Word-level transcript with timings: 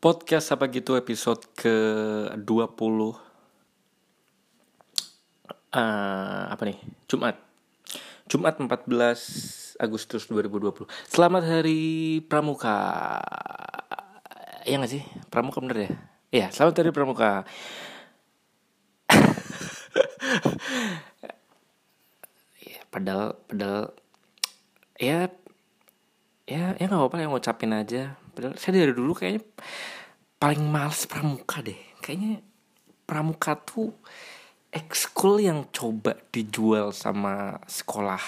Podcast 0.00 0.48
apa 0.56 0.64
gitu 0.72 0.96
episode 0.96 1.44
ke 1.52 1.76
20 2.32 2.40
uh, 2.48 3.12
apa 6.48 6.62
nih? 6.64 6.80
Jumat. 7.04 7.36
Jumat 8.24 8.56
14 8.56 9.76
Agustus 9.76 10.24
2020. 10.32 10.88
Selamat 11.04 11.44
hari 11.44 12.24
Pramuka. 12.24 12.80
Iya 14.64 14.80
gak 14.80 14.88
sih? 14.88 15.04
Pramuka 15.28 15.60
bener 15.60 15.76
ya? 15.84 15.92
Iya, 16.32 16.46
selamat 16.48 16.80
hari 16.80 16.96
Pramuka. 16.96 17.44
ya, 22.72 22.80
padahal 22.88 23.36
padahal 23.44 23.92
ya 24.96 25.28
ya 26.48 26.72
ya 26.80 26.84
nggak 26.88 26.96
apa-apa 27.04 27.20
yang 27.20 27.36
ngucapin 27.36 27.76
aja 27.76 28.16
padahal 28.40 28.56
saya 28.56 28.80
dari 28.80 28.96
dulu 28.96 29.12
kayaknya 29.12 29.44
paling 30.40 30.64
males 30.64 31.04
pramuka 31.04 31.60
deh. 31.60 31.76
Kayaknya 32.00 32.40
pramuka 33.04 33.52
tuh 33.60 33.92
ekskul 34.72 35.44
yang 35.44 35.68
coba 35.68 36.16
dijual 36.32 36.96
sama 36.96 37.60
sekolah 37.68 38.24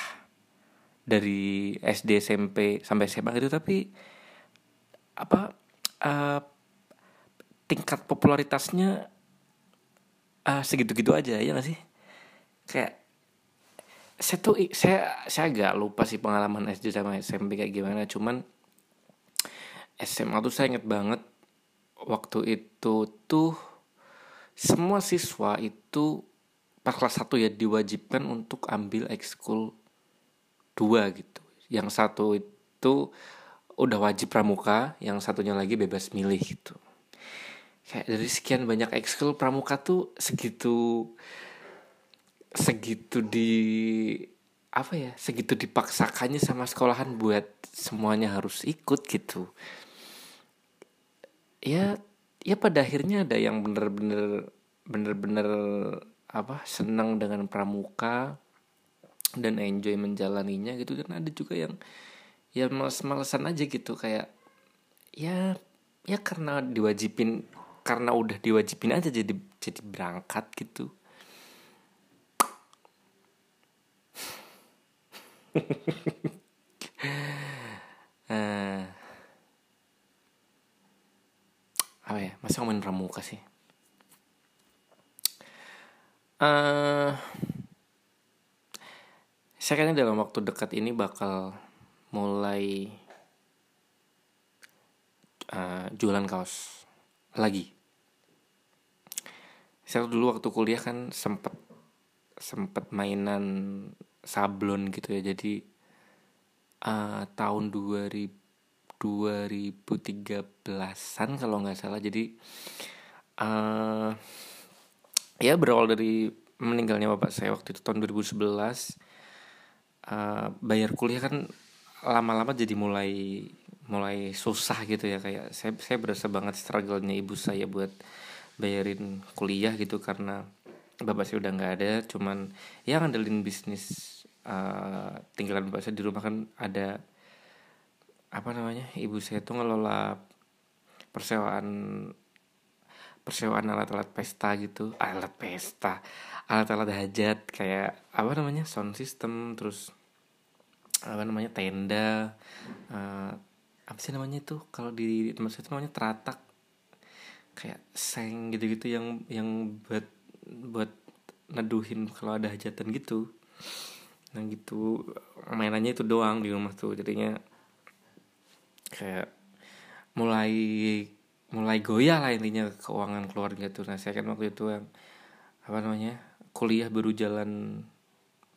dari 1.08 1.72
SD 1.80 2.20
SMP 2.20 2.84
sampai 2.84 3.08
SMA 3.08 3.32
gitu. 3.40 3.48
Tapi 3.48 3.88
apa 5.16 5.56
uh, 6.04 6.40
tingkat 7.64 8.04
popularitasnya 8.04 9.08
uh, 10.44 10.60
segitu-gitu 10.60 11.16
aja 11.16 11.40
ya 11.40 11.56
gak 11.56 11.64
sih? 11.64 11.78
Kayak 12.68 13.00
saya 14.20 14.38
tuh 14.38 14.54
saya 14.76 15.24
saya 15.26 15.48
agak 15.48 15.72
lupa 15.80 16.04
sih 16.04 16.20
pengalaman 16.20 16.68
SD 16.68 16.92
sama 16.92 17.16
SMP 17.24 17.56
kayak 17.56 17.72
gimana. 17.72 18.04
Cuman 18.04 18.44
SMA 20.02 20.38
tuh 20.42 20.52
saya 20.52 20.74
inget 20.74 20.86
banget 20.86 21.22
waktu 22.02 22.60
itu 22.60 23.06
tuh 23.30 23.54
semua 24.52 25.00
siswa 25.00 25.56
itu 25.56 26.26
pas 26.82 26.92
kelas 26.92 27.22
1 27.22 27.30
ya 27.38 27.50
diwajibkan 27.50 28.26
untuk 28.26 28.66
ambil 28.66 29.06
ekskul 29.08 29.72
dua 30.74 31.08
gitu. 31.14 31.42
Yang 31.70 31.88
satu 31.94 32.36
itu 32.36 32.94
udah 33.78 33.98
wajib 34.02 34.28
pramuka, 34.28 34.98
yang 35.00 35.22
satunya 35.22 35.56
lagi 35.56 35.78
bebas 35.78 36.12
milih 36.12 36.42
gitu. 36.42 36.76
Kayak 37.88 38.06
dari 38.10 38.28
sekian 38.28 38.66
banyak 38.66 38.90
ekskul 38.98 39.38
pramuka 39.38 39.78
tuh 39.80 40.12
segitu 40.18 41.08
segitu 42.52 43.24
di 43.24 43.52
apa 44.72 44.92
ya 44.96 45.12
segitu 45.16 45.56
dipaksakannya 45.56 46.40
sama 46.40 46.68
sekolahan 46.68 47.16
buat 47.16 47.44
semuanya 47.72 48.36
harus 48.36 48.64
ikut 48.64 49.04
gitu 49.08 49.52
ya 51.62 51.94
ya 52.42 52.56
pada 52.58 52.82
akhirnya 52.82 53.22
ada 53.22 53.38
yang 53.38 53.62
bener-bener 53.62 54.50
bener-bener 54.82 55.48
apa 56.26 56.66
senang 56.66 57.22
dengan 57.22 57.46
pramuka 57.46 58.34
dan 59.38 59.62
enjoy 59.62 59.96
menjalaninya 59.96 60.76
gitu. 60.76 60.98
Dan 60.98 61.16
ada 61.16 61.30
juga 61.32 61.56
yang 61.56 61.78
ya 62.52 62.68
males-malesan 62.68 63.48
aja 63.48 63.64
gitu. 63.64 63.96
Kayak 63.96 64.28
ya 65.14 65.56
ya 66.02 66.18
karena 66.18 66.58
diwajibin 66.58 67.46
karena 67.82 68.14
udah 68.14 68.38
diwajibin 68.38 68.94
aja 68.94 69.10
jadi 69.10 69.34
jadi 69.58 69.82
berangkat 69.82 70.46
gitu 70.54 70.94
uh, 78.32 78.80
masih 82.42 82.60
ngomongin 82.60 82.82
pramuka 82.82 83.22
sih? 83.22 83.38
Uh, 86.42 87.14
saya 89.62 89.78
kayaknya 89.78 90.02
dalam 90.02 90.18
waktu 90.18 90.42
dekat 90.42 90.74
ini 90.74 90.90
bakal 90.90 91.54
mulai 92.10 92.90
uh, 95.54 95.86
jualan 95.94 96.26
kaos 96.26 96.82
lagi. 97.38 97.70
Saya 99.86 100.10
dulu 100.10 100.34
waktu 100.34 100.50
kuliah 100.50 100.82
kan 100.82 101.14
sempet 101.14 101.54
sempet 102.34 102.90
mainan 102.90 103.44
sablon 104.26 104.90
gitu 104.90 105.14
ya. 105.14 105.22
Jadi 105.30 105.62
uh, 106.82 107.22
tahun 107.38 107.70
2000 107.70 108.41
2013an 109.02 111.30
kalau 111.42 111.58
nggak 111.58 111.74
salah. 111.74 111.98
Jadi 111.98 112.38
uh, 113.42 114.14
ya 115.42 115.58
berawal 115.58 115.90
dari 115.90 116.30
meninggalnya 116.62 117.10
bapak 117.18 117.34
saya 117.34 117.50
waktu 117.50 117.74
itu 117.74 117.82
tahun 117.82 118.06
2011 118.06 118.38
uh, 118.46 118.62
eh, 120.06 120.46
bayar 120.62 120.94
kuliah 120.94 121.18
kan 121.18 121.50
lama-lama 122.06 122.54
jadi 122.54 122.78
mulai 122.78 123.42
mulai 123.90 124.30
susah 124.30 124.86
gitu 124.86 125.10
ya. 125.10 125.18
Kayak 125.18 125.50
saya 125.50 125.74
saya 125.82 125.98
berasa 125.98 126.30
banget 126.30 126.54
struggle-nya 126.54 127.18
ibu 127.18 127.34
saya 127.34 127.66
buat 127.66 127.90
bayarin 128.62 129.26
kuliah 129.34 129.74
gitu 129.74 129.98
karena 129.98 130.46
bapak 131.02 131.26
saya 131.26 131.42
udah 131.42 131.50
nggak 131.50 131.72
ada. 131.82 132.06
Cuman 132.06 132.54
ya 132.86 133.02
ngandelin 133.02 133.42
bisnis 133.42 134.22
uh, 134.46 135.18
tinggalan 135.34 135.66
bapak 135.66 135.82
saya 135.82 135.98
di 135.98 136.06
rumah 136.06 136.22
kan 136.22 136.46
ada 136.54 137.02
apa 138.32 138.50
namanya 138.56 138.88
ibu 138.96 139.20
saya 139.20 139.44
tuh 139.44 139.60
ngelola 139.60 140.16
persewaan 141.12 141.68
persewaan 143.22 143.68
alat-alat 143.68 144.08
pesta 144.10 144.56
gitu. 144.56 144.96
Alat 144.98 145.30
pesta 145.36 146.00
alat-alat 146.50 146.90
hajat 146.90 147.48
kayak 147.52 147.94
apa 148.12 148.30
namanya 148.34 148.66
sound 148.66 148.98
system 148.98 149.54
terus 149.54 149.92
apa 151.02 151.22
namanya 151.22 151.50
tenda 151.52 152.34
uh, 152.90 153.32
apa 153.86 153.98
sih 154.00 154.10
namanya 154.16 154.40
itu? 154.40 154.56
Kalau 154.72 154.90
di 154.90 155.30
tempat 155.36 155.50
saya 155.52 155.62
itu 155.62 155.70
namanya 155.70 155.92
teratak. 155.92 156.38
Kayak 157.52 157.84
seng 157.92 158.48
gitu-gitu 158.48 158.88
yang 158.88 159.20
yang 159.28 159.76
buat 159.84 160.08
buat 160.48 160.88
neduhin 161.52 162.08
kalau 162.08 162.40
ada 162.40 162.48
hajatan 162.48 162.96
gitu. 162.96 163.28
Nah 164.32 164.42
gitu 164.48 165.04
mainannya 165.52 165.92
itu 165.92 166.02
doang 166.02 166.40
di 166.40 166.48
rumah 166.48 166.72
tuh 166.72 166.96
jadinya 166.96 167.36
kayak 168.92 169.32
mulai 170.12 170.52
mulai 171.52 171.80
goyah 171.80 172.20
lah 172.20 172.32
intinya 172.32 172.68
keuangan 172.68 173.24
keluarga 173.32 173.72
tuh. 173.72 173.88
Nah 173.88 173.96
saya 173.96 174.20
kan 174.20 174.28
waktu 174.28 174.52
itu 174.52 174.68
yang 174.68 174.84
apa 175.64 175.78
namanya 175.80 176.20
kuliah 176.52 176.92
baru 176.92 177.12
jalan 177.16 177.80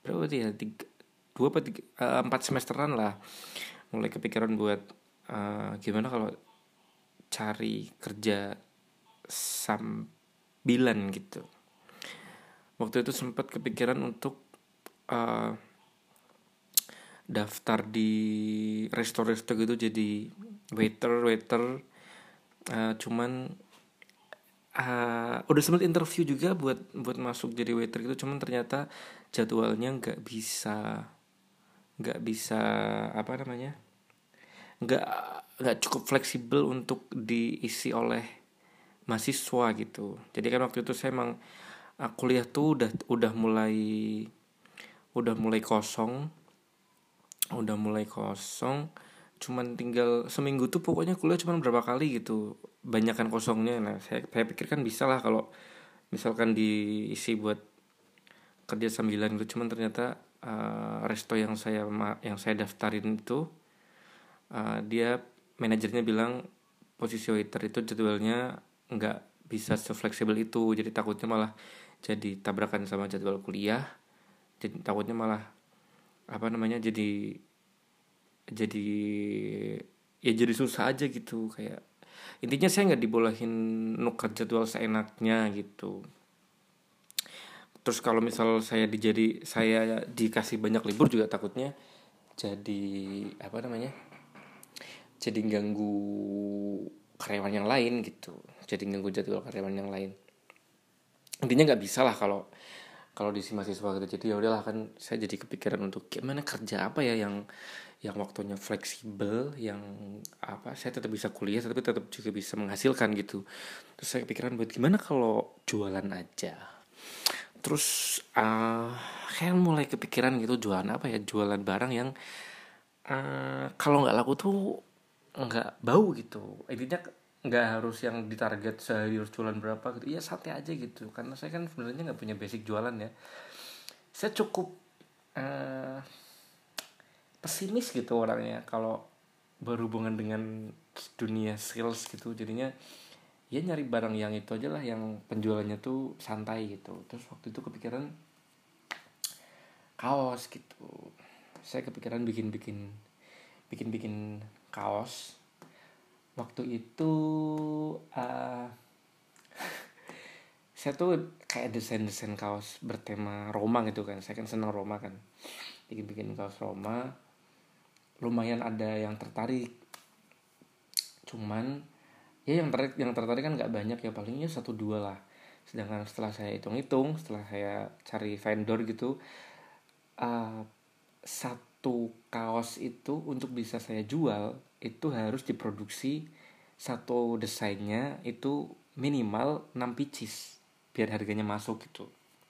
berapa 0.03 0.27
ya? 0.27 0.51
Tiga, 0.51 0.85
dua 1.35 1.47
apa 1.51 1.59
tiga, 1.63 1.81
uh, 2.03 2.21
empat 2.23 2.41
semesteran 2.43 2.95
lah. 2.95 3.19
Mulai 3.91 4.11
kepikiran 4.11 4.51
buat 4.59 4.81
uh, 5.31 5.79
gimana 5.79 6.11
kalau 6.11 6.29
cari 7.31 7.91
kerja 7.99 8.55
sambilan 9.27 10.99
gitu. 11.11 11.43
Waktu 12.75 13.07
itu 13.07 13.11
sempat 13.15 13.47
kepikiran 13.47 13.99
untuk 14.03 14.39
uh, 15.11 15.55
daftar 17.25 17.81
di 17.85 18.11
resto-resto 18.93 19.57
gitu 19.57 19.73
jadi 19.73 20.29
waiter 20.77 21.25
waiter 21.25 21.63
uh, 22.69 22.93
cuman 23.01 23.49
uh, 24.77 25.37
udah 25.49 25.61
sempat 25.61 25.81
interview 25.81 26.21
juga 26.21 26.53
buat 26.53 26.93
buat 26.93 27.17
masuk 27.17 27.57
jadi 27.57 27.73
waiter 27.73 28.05
gitu 28.05 28.25
cuman 28.25 28.37
ternyata 28.37 28.85
jadwalnya 29.33 29.97
nggak 29.97 30.21
bisa 30.21 31.09
nggak 31.97 32.19
bisa 32.21 32.59
apa 33.15 33.41
namanya 33.41 33.73
nggak 34.83 35.07
nggak 35.63 35.77
cukup 35.87 36.03
fleksibel 36.03 36.67
untuk 36.67 37.07
diisi 37.09 37.95
oleh 37.95 38.45
mahasiswa 39.07 39.71
gitu. 39.77 40.19
Jadi 40.33 40.47
kan 40.51 40.61
waktu 40.65 40.83
itu 40.83 40.91
saya 40.91 41.13
emang 41.15 41.39
uh, 42.01 42.11
kuliah 42.17 42.43
tuh 42.43 42.75
udah 42.75 42.89
udah 43.07 43.31
mulai 43.31 43.75
udah 45.15 45.33
mulai 45.39 45.63
kosong 45.63 46.27
udah 47.53 47.77
mulai 47.77 48.09
kosong 48.09 48.89
cuman 49.35 49.75
tinggal 49.75 50.25
seminggu 50.31 50.71
tuh 50.71 50.79
pokoknya 50.79 51.19
kuliah 51.19 51.37
cuman 51.37 51.59
berapa 51.59 51.83
kali 51.83 52.17
gitu. 52.21 52.55
Banyakkan 52.85 53.27
kosongnya. 53.27 53.77
Nah 53.83 53.95
saya 54.01 54.23
saya 54.31 54.45
pikir 54.47 54.65
kan 54.71 54.81
bisa 54.81 55.05
lah 55.05 55.19
kalau 55.19 55.51
misalkan 56.09 56.55
diisi 56.55 57.35
buat 57.35 57.59
kerja 58.65 58.87
sambilan 58.89 59.35
gitu. 59.37 59.57
Cuman 59.57 59.67
ternyata 59.69 60.17
uh, 60.41 61.05
resto 61.05 61.35
yang 61.35 61.59
saya 61.59 61.85
yang 62.23 62.37
saya 62.39 62.63
daftarin 62.63 63.19
itu 63.19 63.45
uh, 64.55 64.79
dia 64.85 65.19
manajernya 65.59 66.01
bilang 66.01 66.45
posisi 66.95 67.31
waiter 67.31 67.61
itu 67.67 67.83
jadwalnya 67.83 68.59
nggak 68.89 69.49
bisa 69.51 69.75
sefleksibel 69.75 70.33
itu. 70.39 70.73
Jadi 70.73 70.89
takutnya 70.95 71.27
malah 71.29 71.51
jadi 72.01 72.39
tabrakan 72.39 72.87
sama 72.87 73.11
jadwal 73.11 73.43
kuliah. 73.43 73.83
Jadi 74.63 74.79
takutnya 74.81 75.13
malah 75.13 75.54
apa 76.25 76.49
namanya 76.49 76.81
jadi 76.81 77.37
jadi 78.45 78.87
ya 80.21 80.31
jadi 80.33 80.53
susah 80.53 80.93
aja 80.93 81.05
gitu 81.09 81.49
kayak 81.53 81.81
intinya 82.41 82.69
saya 82.69 82.93
nggak 82.93 83.01
dibolehin 83.01 83.53
nuker 84.01 84.33
jadwal 84.33 84.65
seenaknya 84.65 85.49
gitu. 85.53 86.05
Terus 87.85 88.01
kalau 88.01 88.17
misal 88.17 88.65
saya 88.65 88.89
dijadi 88.89 89.45
saya 89.45 90.01
dikasih 90.09 90.57
banyak 90.57 90.81
libur 90.89 91.05
juga 91.05 91.29
takutnya 91.29 91.77
jadi 92.33 92.81
apa 93.39 93.61
namanya 93.61 93.93
jadi 95.21 95.39
ganggu 95.45 95.93
karyawan 97.21 97.53
yang 97.53 97.69
lain 97.69 98.03
gitu 98.03 98.35
jadi 98.65 98.83
ganggu 98.89 99.13
jadwal 99.13 99.45
karyawan 99.45 99.77
yang 99.77 99.89
lain. 99.93 100.17
Intinya 101.45 101.73
nggak 101.73 101.81
bisa 101.85 102.01
lah 102.01 102.17
kalau 102.17 102.49
kalau 103.15 103.31
di 103.31 103.39
si 103.39 103.55
mahasiswa 103.55 103.95
gitu 103.95 104.19
jadi 104.19 104.25
ya 104.31 104.35
udahlah 104.37 104.61
kan 104.61 104.91
saya 104.99 105.23
jadi 105.23 105.47
kepikiran 105.47 105.79
untuk 105.87 106.11
gimana 106.11 106.43
kerja 106.43 106.91
apa 106.91 106.99
ya 107.01 107.15
yang 107.15 107.47
yang 108.03 108.15
waktunya 108.21 108.53
fleksibel 108.53 109.55
yang 109.57 109.81
apa 110.43 110.77
saya 110.77 110.99
tetap 110.99 111.09
bisa 111.09 111.33
kuliah 111.33 111.63
tapi 111.63 111.81
tetap 111.81 112.05
juga 112.13 112.29
bisa 112.29 112.53
menghasilkan 112.53 113.17
gitu. 113.17 113.41
Terus 113.97 114.07
saya 114.07 114.21
kepikiran 114.27 114.53
buat 114.59 114.69
gimana 114.69 115.01
kalau 115.01 115.57
jualan 115.65 116.05
aja. 116.13 116.53
Terus 117.65 118.19
uh, 118.37 118.93
kayak 119.39 119.57
mulai 119.57 119.89
kepikiran 119.89 120.37
gitu 120.37 120.69
jualan 120.69 120.85
apa 120.85 121.09
ya 121.09 121.17
jualan 121.17 121.57
barang 121.57 121.91
yang 121.95 122.13
uh, 123.09 123.73
kalau 123.73 124.05
nggak 124.05 124.15
laku 124.21 124.33
tuh 124.37 124.55
nggak 125.33 125.81
bau 125.81 126.13
gitu. 126.13 126.61
Intinya 126.69 127.01
nggak 127.45 127.79
harus 127.79 128.01
yang 128.01 128.25
ditarget 128.25 128.81
sehari 128.81 129.21
jualan 129.21 129.57
berapa 129.61 129.85
gitu. 129.99 130.05
Iya 130.11 130.21
santai 130.21 130.57
aja 130.57 130.71
gitu. 130.73 131.13
Karena 131.13 131.37
saya 131.37 131.53
kan 131.53 131.69
sebenarnya 131.69 132.11
nggak 132.11 132.19
punya 132.19 132.35
basic 132.35 132.65
jualan 132.65 132.93
ya. 132.97 133.09
Saya 134.11 134.31
cukup 134.33 134.73
uh, 135.37 135.99
pesimis 137.39 137.93
gitu 137.93 138.17
orangnya. 138.17 138.65
Kalau 138.65 139.05
berhubungan 139.61 140.17
dengan 140.17 140.71
dunia 141.15 141.55
sales 141.55 142.07
gitu 142.07 142.35
jadinya 142.35 142.71
ya 143.51 143.59
nyari 143.61 143.87
barang 143.87 144.15
yang 144.15 144.33
itu 144.35 144.51
aja 144.55 144.67
lah 144.67 144.83
yang 144.83 145.21
penjualannya 145.29 145.77
tuh 145.79 146.17
santai 146.17 146.67
gitu. 146.75 147.05
Terus 147.05 147.23
waktu 147.29 147.53
itu 147.53 147.59
kepikiran 147.61 148.03
kaos 149.95 150.49
gitu. 150.49 151.13
Saya 151.61 151.85
kepikiran 151.85 152.25
bikin 152.25 152.49
bikin 152.49 152.89
bikin 153.69 153.87
bikin 153.89 154.15
kaos 154.69 155.39
waktu 156.35 156.83
itu 156.83 157.13
uh, 158.11 158.67
saya 160.79 160.93
tuh 160.95 161.39
kayak 161.47 161.71
desain 161.71 162.03
desain 162.03 162.35
kaos 162.35 162.79
bertema 162.83 163.49
Roma 163.55 163.87
gitu 163.87 164.03
kan. 164.03 164.19
Saya 164.19 164.35
kan 164.35 164.47
senang 164.47 164.75
Roma 164.75 164.99
kan. 164.99 165.15
Bikin 165.87 166.05
bikin 166.05 166.27
kaos 166.35 166.59
Roma. 166.59 167.15
Lumayan 168.19 168.61
ada 168.63 168.99
yang 168.99 169.15
tertarik. 169.15 169.75
Cuman 171.27 171.83
ya 172.45 172.61
yang 172.61 172.69
tertarik 172.69 172.95
yang 172.99 173.15
tertarik 173.15 173.43
kan 173.43 173.55
nggak 173.55 173.71
banyak 173.71 173.99
ya. 174.03 174.11
Palingnya 174.11 174.51
satu 174.51 174.75
dua 174.75 174.99
lah. 174.99 175.17
Sedangkan 175.65 176.05
setelah 176.05 176.29
saya 176.29 176.53
hitung 176.53 176.77
hitung 176.77 177.17
setelah 177.17 177.41
saya 177.49 177.89
cari 178.05 178.37
vendor 178.37 178.85
gitu 178.85 179.17
uh, 180.21 180.61
satu 181.25 182.13
kaos 182.29 182.77
itu 182.77 183.17
untuk 183.25 183.49
bisa 183.49 183.81
saya 183.81 184.05
jual 184.05 184.53
itu 184.79 185.11
harus 185.11 185.43
diproduksi 185.47 186.27
satu 186.75 187.39
desainnya 187.39 188.19
itu 188.27 188.67
minimal 188.99 189.67
6 189.75 189.97
pieces 189.99 190.59
biar 190.95 191.11
harganya 191.11 191.43
masuk 191.43 191.83
gitu. 191.87 192.07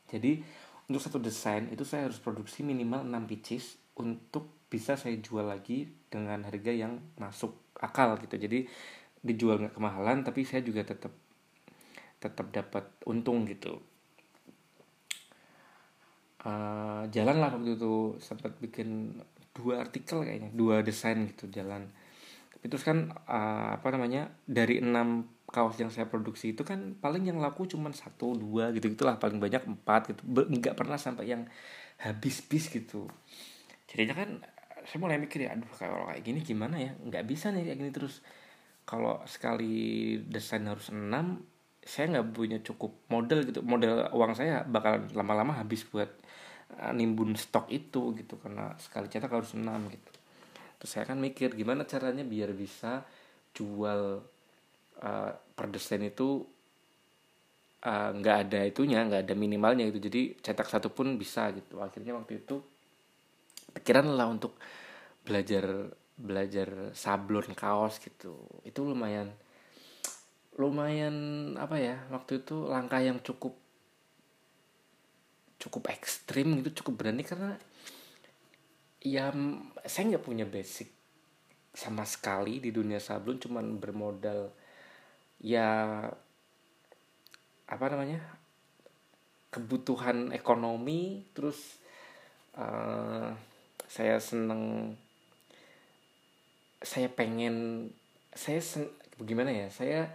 Jadi 0.10 0.42
untuk 0.86 1.02
satu 1.02 1.18
desain 1.18 1.66
itu 1.74 1.82
saya 1.82 2.10
harus 2.10 2.22
produksi 2.22 2.62
minimal 2.62 3.06
6 3.06 3.30
pieces 3.30 3.78
untuk 3.98 4.50
bisa 4.70 4.98
saya 4.98 5.18
jual 5.18 5.46
lagi 5.46 5.90
dengan 6.10 6.46
harga 6.46 6.74
yang 6.74 7.02
masuk 7.18 7.54
akal 7.82 8.18
gitu. 8.22 8.38
Jadi 8.38 8.70
dijual 9.26 9.62
nggak 9.62 9.74
kemahalan 9.78 10.22
tapi 10.22 10.46
saya 10.46 10.62
juga 10.62 10.86
tetap 10.86 11.14
tetap 12.22 12.50
dapat 12.54 12.86
untung 13.10 13.46
gitu. 13.50 13.82
Uh, 16.46 17.10
jalan 17.10 17.42
lah 17.42 17.50
waktu 17.50 17.74
itu 17.74 18.22
sempat 18.22 18.54
bikin 18.62 19.18
dua 19.58 19.82
artikel 19.82 20.22
kayaknya 20.22 20.54
dua 20.54 20.86
desain 20.86 21.18
gitu 21.26 21.50
jalan 21.50 21.90
itu 22.66 22.82
kan 22.82 23.14
uh, 23.30 23.78
apa 23.78 23.88
namanya 23.94 24.34
dari 24.50 24.82
enam 24.82 25.30
kaos 25.46 25.78
yang 25.78 25.94
saya 25.94 26.10
produksi 26.10 26.58
itu 26.58 26.66
kan 26.66 26.98
paling 26.98 27.30
yang 27.30 27.38
laku 27.38 27.70
cuma 27.70 27.94
satu 27.94 28.34
dua 28.34 28.74
gitu 28.74 28.90
gitulah. 28.90 29.22
Paling 29.22 29.38
banyak 29.38 29.70
empat 29.70 30.02
gitu. 30.10 30.22
Nggak 30.26 30.74
pernah 30.74 30.98
sampai 30.98 31.30
yang 31.30 31.46
habis 32.02 32.42
bis 32.42 32.74
gitu. 32.74 33.06
Jadinya 33.86 34.18
kan 34.18 34.30
saya 34.86 34.98
mulai 34.98 35.22
mikir 35.22 35.46
ya 35.46 35.54
aduh 35.54 35.70
kalau 35.78 36.10
kayak 36.10 36.26
gini 36.26 36.42
gimana 36.42 36.82
ya? 36.82 36.92
Nggak 36.98 37.24
bisa 37.30 37.54
nih 37.54 37.70
kayak 37.70 37.78
gini 37.86 37.92
terus. 37.94 38.26
Kalau 38.86 39.22
sekali 39.30 40.18
desain 40.26 40.66
harus 40.66 40.90
enam 40.90 41.46
saya 41.86 42.18
nggak 42.18 42.28
punya 42.34 42.58
cukup 42.66 43.06
model 43.14 43.46
gitu. 43.46 43.62
Model 43.62 44.10
uang 44.10 44.34
saya 44.34 44.66
bakal 44.66 45.06
lama-lama 45.14 45.54
habis 45.54 45.86
buat 45.86 46.10
uh, 46.82 46.94
nimbun 46.98 47.38
stok 47.38 47.70
itu 47.70 48.18
gitu. 48.18 48.42
Karena 48.42 48.74
sekali 48.82 49.06
cetak 49.06 49.30
harus 49.30 49.54
enam 49.54 49.86
gitu 49.94 50.25
terus 50.78 50.92
saya 50.92 51.06
kan 51.08 51.18
mikir 51.20 51.56
gimana 51.56 51.88
caranya 51.88 52.24
biar 52.26 52.52
bisa 52.52 53.04
jual 53.56 54.20
uh, 55.00 55.32
per 55.32 55.68
desain 55.72 56.04
itu 56.04 56.44
eh, 57.80 58.10
nggak 58.12 58.36
uh, 58.36 58.44
ada 58.44 58.60
itunya 58.68 59.00
nggak 59.08 59.24
ada 59.30 59.36
minimalnya 59.40 59.88
itu 59.88 60.04
jadi 60.04 60.36
cetak 60.44 60.68
satu 60.68 60.92
pun 60.92 61.16
bisa 61.16 61.48
gitu. 61.56 61.80
Akhirnya 61.80 62.12
waktu 62.18 62.44
itu 62.44 62.60
pikiran 63.72 64.12
lah 64.20 64.28
untuk 64.28 64.60
belajar 65.24 65.88
belajar 66.20 66.92
sablon 66.92 67.56
kaos 67.56 68.04
gitu. 68.04 68.36
Itu 68.68 68.84
lumayan 68.84 69.32
lumayan 70.56 71.16
apa 71.60 71.76
ya 71.80 71.96
waktu 72.12 72.44
itu 72.44 72.68
langkah 72.68 73.00
yang 73.04 73.20
cukup 73.20 73.56
cukup 75.60 75.92
ekstrim 75.92 76.64
gitu 76.64 76.84
cukup 76.84 77.04
berani 77.04 77.24
karena 77.28 77.60
ya 79.06 79.30
saya 79.86 80.04
nggak 80.10 80.26
punya 80.26 80.50
basic 80.50 80.90
sama 81.76 82.02
sekali 82.10 82.58
di 82.58 82.74
dunia 82.74 82.98
sablon 82.98 83.38
cuman 83.38 83.78
bermodal 83.78 84.50
ya 85.44 86.02
apa 87.70 87.86
namanya 87.94 88.24
kebutuhan 89.54 90.34
ekonomi 90.34 91.22
terus 91.38 91.78
uh, 92.58 93.30
saya 93.86 94.18
seneng 94.18 94.96
saya 96.82 97.08
pengen 97.14 97.88
saya 98.34 98.60
sen, 98.60 98.90
bagaimana 99.22 99.54
ya 99.54 99.68
saya 99.70 100.10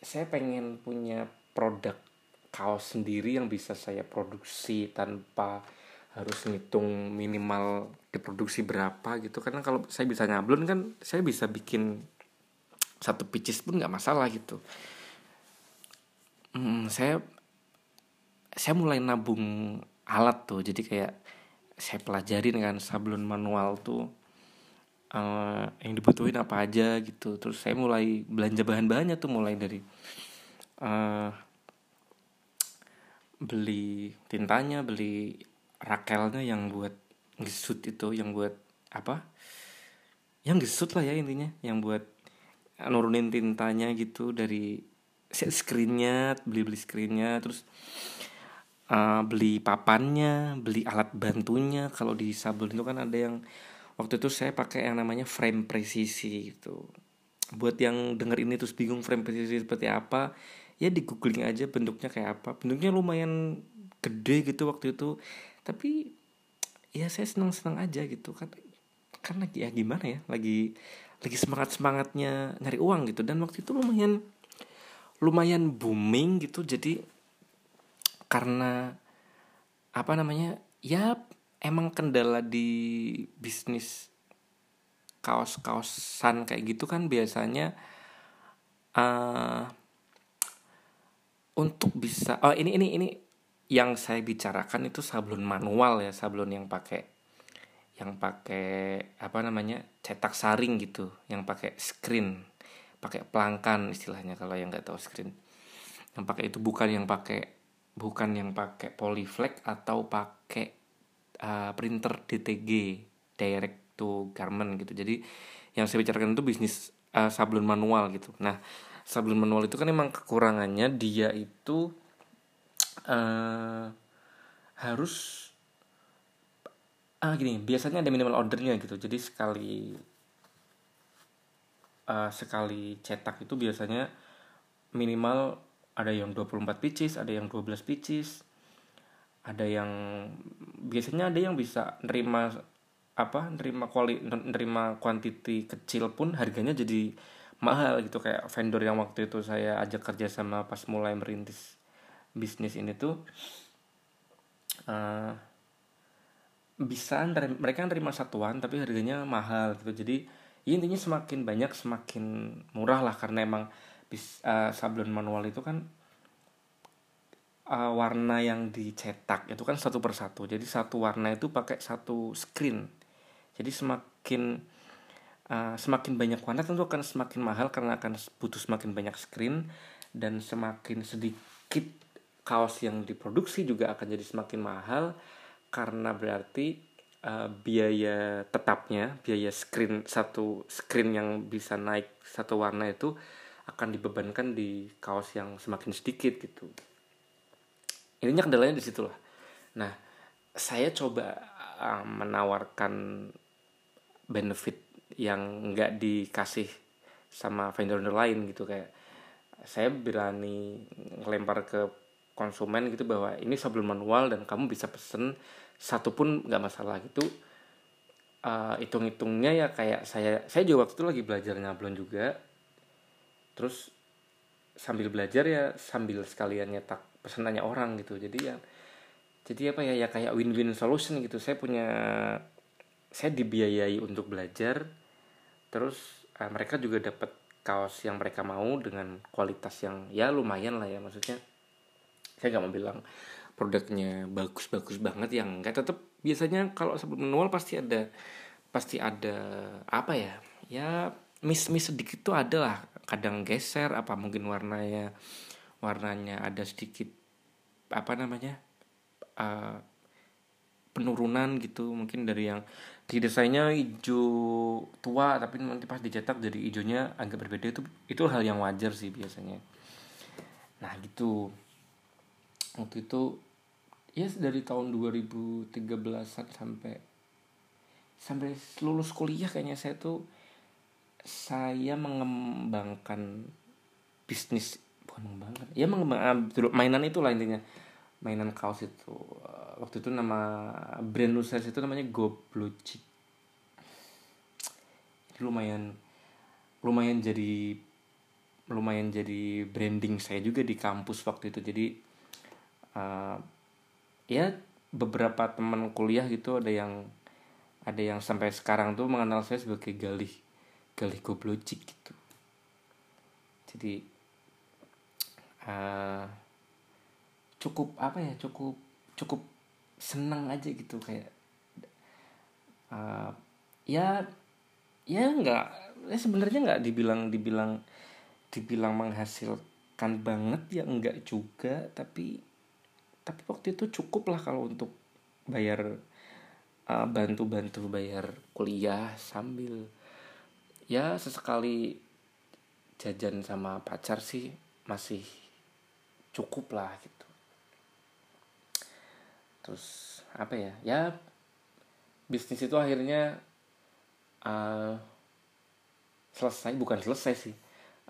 saya 0.00 0.24
pengen 0.32 0.80
punya 0.80 1.28
produk 1.52 1.98
kaos 2.48 2.96
sendiri 2.96 3.36
yang 3.36 3.52
bisa 3.52 3.76
saya 3.76 4.02
produksi 4.02 4.90
tanpa 4.90 5.62
harus 6.10 6.38
ngitung 6.42 7.14
minimal 7.14 7.94
diproduksi 8.10 8.66
berapa 8.66 9.22
gitu. 9.22 9.38
Karena 9.38 9.62
kalau 9.62 9.86
saya 9.86 10.10
bisa 10.10 10.26
nyablon 10.26 10.66
kan 10.66 10.78
saya 10.98 11.22
bisa 11.22 11.46
bikin 11.46 12.02
satu 12.98 13.24
pieces 13.30 13.62
pun 13.62 13.78
nggak 13.78 13.92
masalah 13.92 14.26
gitu. 14.28 14.58
Hmm, 16.52 16.90
saya 16.90 17.22
saya 18.50 18.74
mulai 18.74 18.98
nabung 18.98 19.78
alat 20.04 20.38
tuh. 20.44 20.60
Jadi 20.66 20.82
kayak 20.82 21.12
saya 21.78 22.02
pelajarin 22.02 22.60
kan 22.60 22.76
sablon 22.82 23.24
manual 23.24 23.80
tuh 23.80 24.10
uh, 25.14 25.64
yang 25.80 25.94
dibutuhin 25.94 26.36
apa 26.36 26.66
aja 26.66 26.98
gitu. 26.98 27.38
Terus 27.38 27.62
saya 27.62 27.78
mulai 27.78 28.26
belanja 28.26 28.66
bahan-bahannya 28.66 29.16
tuh 29.16 29.30
mulai 29.30 29.54
dari 29.54 29.78
uh, 30.82 31.30
beli 33.40 34.12
tintanya 34.28 34.84
beli 34.84 35.48
Rakelnya 35.80 36.44
yang 36.44 36.68
buat 36.68 36.92
gesut 37.40 37.80
itu 37.88 38.12
yang 38.12 38.36
buat 38.36 38.52
apa? 38.92 39.24
Yang 40.44 40.68
gesut 40.68 40.90
lah 40.96 41.04
ya 41.04 41.16
intinya. 41.16 41.48
Yang 41.64 41.76
buat 41.80 42.04
nurunin 42.88 43.32
tintanya 43.32 43.92
gitu 43.96 44.32
dari 44.32 44.80
set 45.30 45.52
screennya 45.52 46.34
beli 46.42 46.66
beli 46.66 46.78
screennya 46.80 47.38
terus 47.38 47.62
uh, 48.90 49.22
beli 49.22 49.62
papannya 49.62 50.58
beli 50.60 50.84
alat 50.84 51.12
bantunya. 51.16 51.88
Kalau 51.92 52.12
di 52.12 52.32
sablon 52.32 52.76
itu 52.76 52.84
kan 52.84 53.00
ada 53.00 53.16
yang 53.16 53.40
waktu 53.96 54.16
itu 54.16 54.28
saya 54.32 54.52
pakai 54.56 54.88
yang 54.88 55.00
namanya 55.00 55.24
frame 55.24 55.64
presisi 55.64 56.52
gitu. 56.52 56.88
Buat 57.50 57.80
yang 57.82 58.20
denger 58.20 58.38
ini 58.46 58.54
terus 58.60 58.76
bingung 58.76 59.00
frame 59.00 59.26
presisi 59.26 59.60
seperti 59.60 59.90
apa 59.90 60.36
ya 60.80 60.88
di 60.88 61.04
googling 61.04 61.44
aja 61.44 61.68
bentuknya 61.68 62.08
kayak 62.08 62.40
apa. 62.40 62.56
Bentuknya 62.56 62.90
lumayan 62.90 63.62
gede 64.00 64.48
gitu 64.48 64.72
waktu 64.72 64.96
itu 64.96 65.20
tapi 65.70 66.10
ya 66.90 67.06
saya 67.06 67.30
senang 67.30 67.54
senang 67.54 67.78
aja 67.78 68.02
gitu 68.02 68.34
kan. 68.34 68.50
Lagi 69.38 69.62
ya 69.62 69.70
gimana 69.70 70.02
ya 70.02 70.18
lagi 70.26 70.74
lagi 71.22 71.36
semangat 71.38 71.78
semangatnya 71.78 72.58
nyari 72.58 72.82
uang 72.82 73.14
gitu. 73.14 73.22
Dan 73.22 73.38
waktu 73.46 73.62
itu 73.62 73.70
lumayan 73.70 74.18
lumayan 75.22 75.70
booming 75.70 76.42
gitu. 76.42 76.66
Jadi 76.66 76.98
karena 78.26 78.98
apa 79.94 80.12
namanya 80.18 80.58
ya 80.82 81.14
emang 81.62 81.94
kendala 81.94 82.42
di 82.42 82.66
bisnis 83.38 84.10
kaos-kaosan 85.20 86.48
kayak 86.48 86.74
gitu 86.74 86.88
kan 86.88 87.06
biasanya 87.06 87.76
uh, 88.96 89.68
untuk 91.60 91.92
bisa 91.92 92.40
oh 92.40 92.56
ini 92.56 92.80
ini 92.80 92.86
ini 92.96 93.08
yang 93.70 93.94
saya 93.94 94.18
bicarakan 94.20 94.90
itu 94.90 95.00
sablon 95.00 95.46
manual 95.46 96.02
ya 96.02 96.10
sablon 96.10 96.50
yang 96.50 96.66
pakai 96.66 97.06
yang 98.02 98.18
pakai 98.18 98.98
apa 99.22 99.38
namanya 99.44 99.84
cetak 100.02 100.34
saring 100.34 100.80
gitu 100.82 101.12
yang 101.30 101.46
pakai 101.46 101.78
screen 101.78 102.50
pakai 103.00 103.24
pelangkan 103.24 103.88
istilahnya 103.90 104.36
kalau 104.36 104.54
yang 104.54 104.68
nggak 104.68 104.84
tahu 104.84 105.00
screen. 105.00 105.32
Yang 106.14 106.24
pakai 106.28 106.44
itu 106.52 106.58
bukan 106.60 106.88
yang 106.92 107.08
pakai 107.08 107.40
bukan 107.96 108.30
yang 108.36 108.50
pakai 108.52 108.92
polyflex 108.92 109.64
atau 109.64 110.06
pakai 110.06 110.76
uh, 111.42 111.72
printer 111.74 112.22
DTG 112.28 112.70
direct 113.34 113.96
to 113.96 114.30
garment 114.36 114.76
gitu. 114.78 114.92
Jadi 114.92 115.24
yang 115.74 115.88
saya 115.88 116.04
bicarakan 116.04 116.36
itu 116.36 116.44
bisnis 116.44 116.92
uh, 117.16 117.32
sablon 117.32 117.64
manual 117.64 118.12
gitu. 118.12 118.36
Nah 118.44 118.60
sablon 119.08 119.40
manual 119.40 119.64
itu 119.66 119.80
kan 119.80 119.88
emang 119.88 120.12
kekurangannya 120.12 120.92
dia 121.00 121.32
itu 121.32 121.90
uh, 123.06 123.92
harus 124.80 125.46
ah 127.20 127.36
gini 127.36 127.60
biasanya 127.60 128.00
ada 128.00 128.08
minimal 128.08 128.36
ordernya 128.36 128.80
gitu. 128.80 128.96
Jadi 128.96 129.18
sekali 129.20 129.92
uh, 132.08 132.30
sekali 132.32 132.96
cetak 133.04 133.44
itu 133.44 133.54
biasanya 133.60 134.08
minimal 134.96 135.60
ada 135.94 136.10
yang 136.10 136.32
24 136.32 136.64
pieces 136.80 137.20
ada 137.20 137.30
yang 137.30 137.46
12 137.52 137.76
pieces. 137.84 138.42
Ada 139.40 139.64
yang 139.64 139.90
biasanya 140.84 141.32
ada 141.32 141.40
yang 141.40 141.56
bisa 141.56 141.96
nerima 142.04 142.52
apa 143.16 143.52
nerima 143.52 143.88
kuali 143.88 144.20
nerima 144.24 144.96
kuantiti 144.96 145.68
kecil 145.68 146.12
pun 146.12 146.36
harganya 146.36 146.72
jadi 146.72 147.12
mahal 147.60 148.00
gitu. 148.04 148.20
Kayak 148.20 148.48
vendor 148.48 148.80
yang 148.80 148.96
waktu 149.00 149.28
itu 149.28 149.44
saya 149.44 149.80
ajak 149.84 150.12
kerja 150.12 150.28
sama 150.28 150.64
pas 150.68 150.84
mulai 150.88 151.12
merintis 151.16 151.79
bisnis 152.34 152.78
ini 152.78 152.94
tuh 152.94 153.22
uh, 154.86 155.32
bisa 156.80 157.20
mereka 157.60 157.84
nerima 157.84 158.08
satuan 158.14 158.56
tapi 158.62 158.80
harganya 158.80 159.22
mahal 159.28 159.76
gitu. 159.76 159.92
Jadi 159.92 160.24
ya 160.64 160.76
intinya 160.76 160.96
semakin 160.96 161.44
banyak 161.44 161.72
semakin 161.76 162.24
murah 162.72 163.04
lah 163.04 163.16
karena 163.16 163.44
emang 163.44 163.68
bis, 164.08 164.40
uh, 164.42 164.72
sablon 164.72 165.12
manual 165.12 165.44
itu 165.44 165.60
kan 165.60 165.84
uh, 167.68 167.92
warna 167.92 168.40
yang 168.40 168.72
dicetak 168.72 169.52
itu 169.52 169.60
kan 169.60 169.76
satu 169.76 170.00
persatu. 170.00 170.48
Jadi 170.48 170.64
satu 170.64 171.04
warna 171.04 171.36
itu 171.36 171.52
pakai 171.52 171.78
satu 171.84 172.32
screen. 172.32 172.88
Jadi 173.52 173.68
semakin 173.68 174.42
uh, 175.52 175.76
semakin 175.76 176.16
banyak 176.16 176.40
warna 176.40 176.64
tentu 176.64 176.88
akan 176.88 177.04
semakin 177.04 177.40
mahal 177.44 177.68
karena 177.68 178.00
akan 178.00 178.16
butuh 178.40 178.56
semakin 178.56 178.96
banyak 178.96 179.16
screen 179.20 179.68
dan 180.16 180.40
semakin 180.40 181.04
sedikit 181.04 181.99
kaos 182.50 182.82
yang 182.82 183.06
diproduksi 183.06 183.62
juga 183.62 183.94
akan 183.94 184.10
jadi 184.10 184.26
semakin 184.26 184.58
mahal 184.58 185.14
karena 185.70 186.10
berarti 186.10 186.82
uh, 187.22 187.46
biaya 187.46 188.42
tetapnya 188.42 189.22
biaya 189.22 189.54
screen 189.54 190.02
satu 190.02 190.66
screen 190.66 191.14
yang 191.14 191.28
bisa 191.46 191.78
naik 191.78 192.18
satu 192.26 192.58
warna 192.58 192.90
itu 192.90 193.14
akan 193.70 193.94
dibebankan 193.94 194.50
di 194.50 194.90
kaos 194.98 195.30
yang 195.38 195.62
semakin 195.62 195.94
sedikit 195.94 196.42
gitu. 196.42 196.66
Ininya 198.26 198.42
kendalanya 198.42 198.74
di 198.74 198.82
situ 198.82 199.06
lah. 199.06 199.14
Nah 199.78 199.94
saya 200.50 200.90
coba 200.90 201.38
uh, 201.78 202.02
menawarkan 202.02 203.30
benefit 204.26 205.06
yang 205.14 205.70
nggak 205.70 206.02
dikasih 206.02 206.66
sama 207.30 207.70
vendor-vendor 207.70 208.10
lain 208.10 208.50
gitu. 208.50 208.66
Kayak 208.66 208.90
saya 209.62 209.86
berani 209.86 210.82
ngelempar 211.22 211.62
ke 211.62 211.99
konsumen 212.34 212.88
gitu 212.88 213.04
bahwa 213.04 213.36
ini 213.36 213.54
sebelum 213.58 213.92
manual 213.92 214.32
dan 214.32 214.48
kamu 214.48 214.70
bisa 214.70 214.88
pesen 214.88 215.36
satu 215.76 216.12
pun 216.12 216.44
nggak 216.44 216.62
masalah 216.62 217.00
gitu. 217.00 217.24
Uh, 218.40 218.72
hitung-hitungnya 218.80 219.52
ya 219.52 219.66
kayak 219.68 220.08
saya 220.08 220.40
saya 220.48 220.64
juga 220.64 220.88
waktu 220.88 220.96
itu 220.96 221.04
lagi 221.04 221.22
belajar 221.24 221.54
nyablon 221.60 221.94
juga. 221.96 222.36
Terus 223.52 223.92
sambil 224.72 225.12
belajar 225.12 225.44
ya 225.44 225.76
sambil 225.76 226.24
sekalian 226.24 226.72
nyetak 226.72 227.04
pesanannya 227.20 227.60
orang 227.60 228.00
gitu. 228.00 228.16
Jadi 228.16 228.38
ya 228.40 228.56
jadi 229.44 229.76
apa 229.76 229.80
ya 229.84 229.94
ya 229.96 230.08
kayak 230.08 230.32
win-win 230.32 230.72
solution 230.72 231.20
gitu. 231.20 231.36
Saya 231.36 231.60
punya 231.60 231.86
saya 233.12 233.30
dibiayai 233.36 234.00
untuk 234.00 234.32
belajar. 234.32 234.88
Terus 235.68 236.24
uh, 236.40 236.48
mereka 236.48 236.80
juga 236.80 237.12
dapat 237.12 237.36
kaos 237.60 238.00
yang 238.08 238.16
mereka 238.16 238.40
mau 238.40 238.80
dengan 238.80 239.20
kualitas 239.28 239.84
yang 239.84 240.08
ya 240.08 240.32
lumayan 240.32 240.80
lah 240.80 240.88
ya 240.88 240.96
maksudnya 240.96 241.36
saya 242.40 242.56
nggak 242.56 242.64
mau 242.64 242.72
bilang 242.72 242.98
produknya 243.54 244.24
bagus-bagus 244.24 244.96
banget 244.96 245.36
yang 245.36 245.60
enggak 245.60 245.76
tetap 245.76 246.00
biasanya 246.24 246.72
kalau 246.72 246.96
sebelum 246.96 247.28
manual 247.28 247.52
pasti 247.52 247.76
ada 247.76 248.08
pasti 248.72 248.96
ada 248.96 249.36
apa 249.84 250.16
ya 250.16 250.34
ya 250.72 251.12
miss 251.44 251.68
miss 251.72 251.88
sedikit 251.92 252.20
tuh 252.24 252.34
ada 252.36 252.58
lah. 252.60 252.76
Kadang 253.04 253.42
geser 253.42 253.90
apa 253.90 254.14
mungkin 254.14 254.46
warnanya 254.46 255.10
warnanya 255.82 256.40
ada 256.44 256.62
sedikit 256.62 257.10
apa 257.90 258.14
namanya 258.14 258.60
uh, 259.40 259.82
penurunan 260.94 261.58
gitu. 261.58 261.90
Mungkin 261.90 262.28
dari 262.28 262.52
yang 262.52 262.62
di 263.10 263.18
desainnya 263.18 263.74
hijau 263.74 264.86
tua 265.02 265.42
tapi 265.42 265.58
nanti 265.58 265.90
pas 265.90 265.98
dicetak 265.98 266.38
jadi 266.38 266.58
hijaunya 266.70 267.18
agak 267.18 267.42
berbeda. 267.48 267.66
Itu 267.72 267.82
itu 268.06 268.22
hal 268.30 268.46
yang 268.46 268.62
wajar 268.62 268.94
sih 268.94 269.10
biasanya. 269.10 269.58
Nah 270.80 270.92
gitu 271.02 271.50
waktu 272.78 273.06
itu 273.06 273.40
ya 274.14 274.26
yes, 274.26 274.38
dari 274.38 274.62
tahun 274.62 274.90
2013 274.94 275.74
sampai 276.26 276.94
sampai 278.20 278.52
lulus 278.84 279.16
kuliah 279.16 279.48
kayaknya 279.48 279.78
saya 279.80 279.96
tuh 279.96 280.26
saya 281.24 281.96
mengembangkan 281.96 283.48
bisnis 284.28 284.76
bukan 285.08 285.26
mengembangkan 285.26 285.66
ya 285.72 285.86
mengembangkan 285.88 286.26
ah, 286.28 286.70
mainan 286.70 287.02
itu 287.08 287.18
lah 287.18 287.32
intinya. 287.34 287.60
Mainan 288.20 288.52
kaos 288.52 288.84
itu. 288.84 289.16
Waktu 289.80 290.04
itu 290.04 290.12
nama 290.12 290.68
brand 291.00 291.40
saya 291.40 291.64
itu 291.64 291.80
namanya 291.80 292.04
Goblogic 292.12 293.00
lumayan 295.40 295.96
lumayan 296.84 297.24
jadi 297.24 297.72
lumayan 298.68 299.08
jadi 299.08 299.64
branding 299.64 300.20
saya 300.20 300.44
juga 300.44 300.60
di 300.60 300.76
kampus 300.76 301.24
waktu 301.24 301.48
itu. 301.48 301.64
Jadi 301.64 302.09
uh, 302.96 303.36
ya 304.30 304.54
beberapa 304.90 305.50
teman 305.54 305.94
kuliah 305.94 306.26
gitu 306.26 306.58
ada 306.58 306.70
yang 306.70 307.06
ada 307.86 308.02
yang 308.02 308.20
sampai 308.20 308.52
sekarang 308.52 308.98
tuh 308.98 309.08
mengenal 309.08 309.42
saya 309.42 309.62
sebagai 309.62 309.96
Galih 309.96 310.30
Galih 310.98 311.20
Goblocik 311.24 311.80
gitu. 311.86 312.12
Jadi 313.70 314.04
uh, 315.64 316.26
cukup 317.60 317.94
apa 317.96 318.18
ya 318.20 318.32
cukup 318.40 318.74
cukup 319.16 319.40
senang 320.00 320.48
aja 320.48 320.72
gitu 320.72 320.96
kayak 320.96 321.28
uh, 322.88 323.30
ya 323.84 324.24
ya 325.04 325.24
nggak 325.28 325.66
ya 326.08 326.16
sebenarnya 326.16 326.58
nggak 326.64 326.82
dibilang 326.84 327.28
dibilang 327.28 327.84
dibilang 328.48 328.96
menghasilkan 328.96 330.24
banget 330.24 330.62
ya 330.72 330.84
enggak 330.88 331.22
juga 331.22 331.86
tapi 331.92 332.40
tapi 333.24 333.44
waktu 333.46 333.76
itu 333.76 333.90
cukup 333.90 334.32
lah 334.32 334.40
kalau 334.40 334.66
untuk 334.66 334.90
bayar 335.44 335.98
uh, 336.88 337.06
bantu-bantu 337.06 337.86
bayar 337.86 338.32
kuliah 338.56 339.14
sambil 339.14 339.86
ya 340.90 341.14
sesekali 341.20 342.00
jajan 343.00 343.40
sama 343.46 343.80
pacar 343.80 344.18
sih 344.20 344.50
masih 344.84 345.22
cukup 346.34 346.74
lah 346.74 346.90
gitu. 347.00 347.28
Terus 349.62 349.84
apa 350.34 350.54
ya 350.56 350.72
ya 350.82 351.00
bisnis 352.30 352.62
itu 352.62 352.76
akhirnya 352.78 353.38
uh, 354.46 354.94
selesai 356.30 356.78
bukan 356.78 357.02
selesai 357.02 357.34
sih 357.34 357.54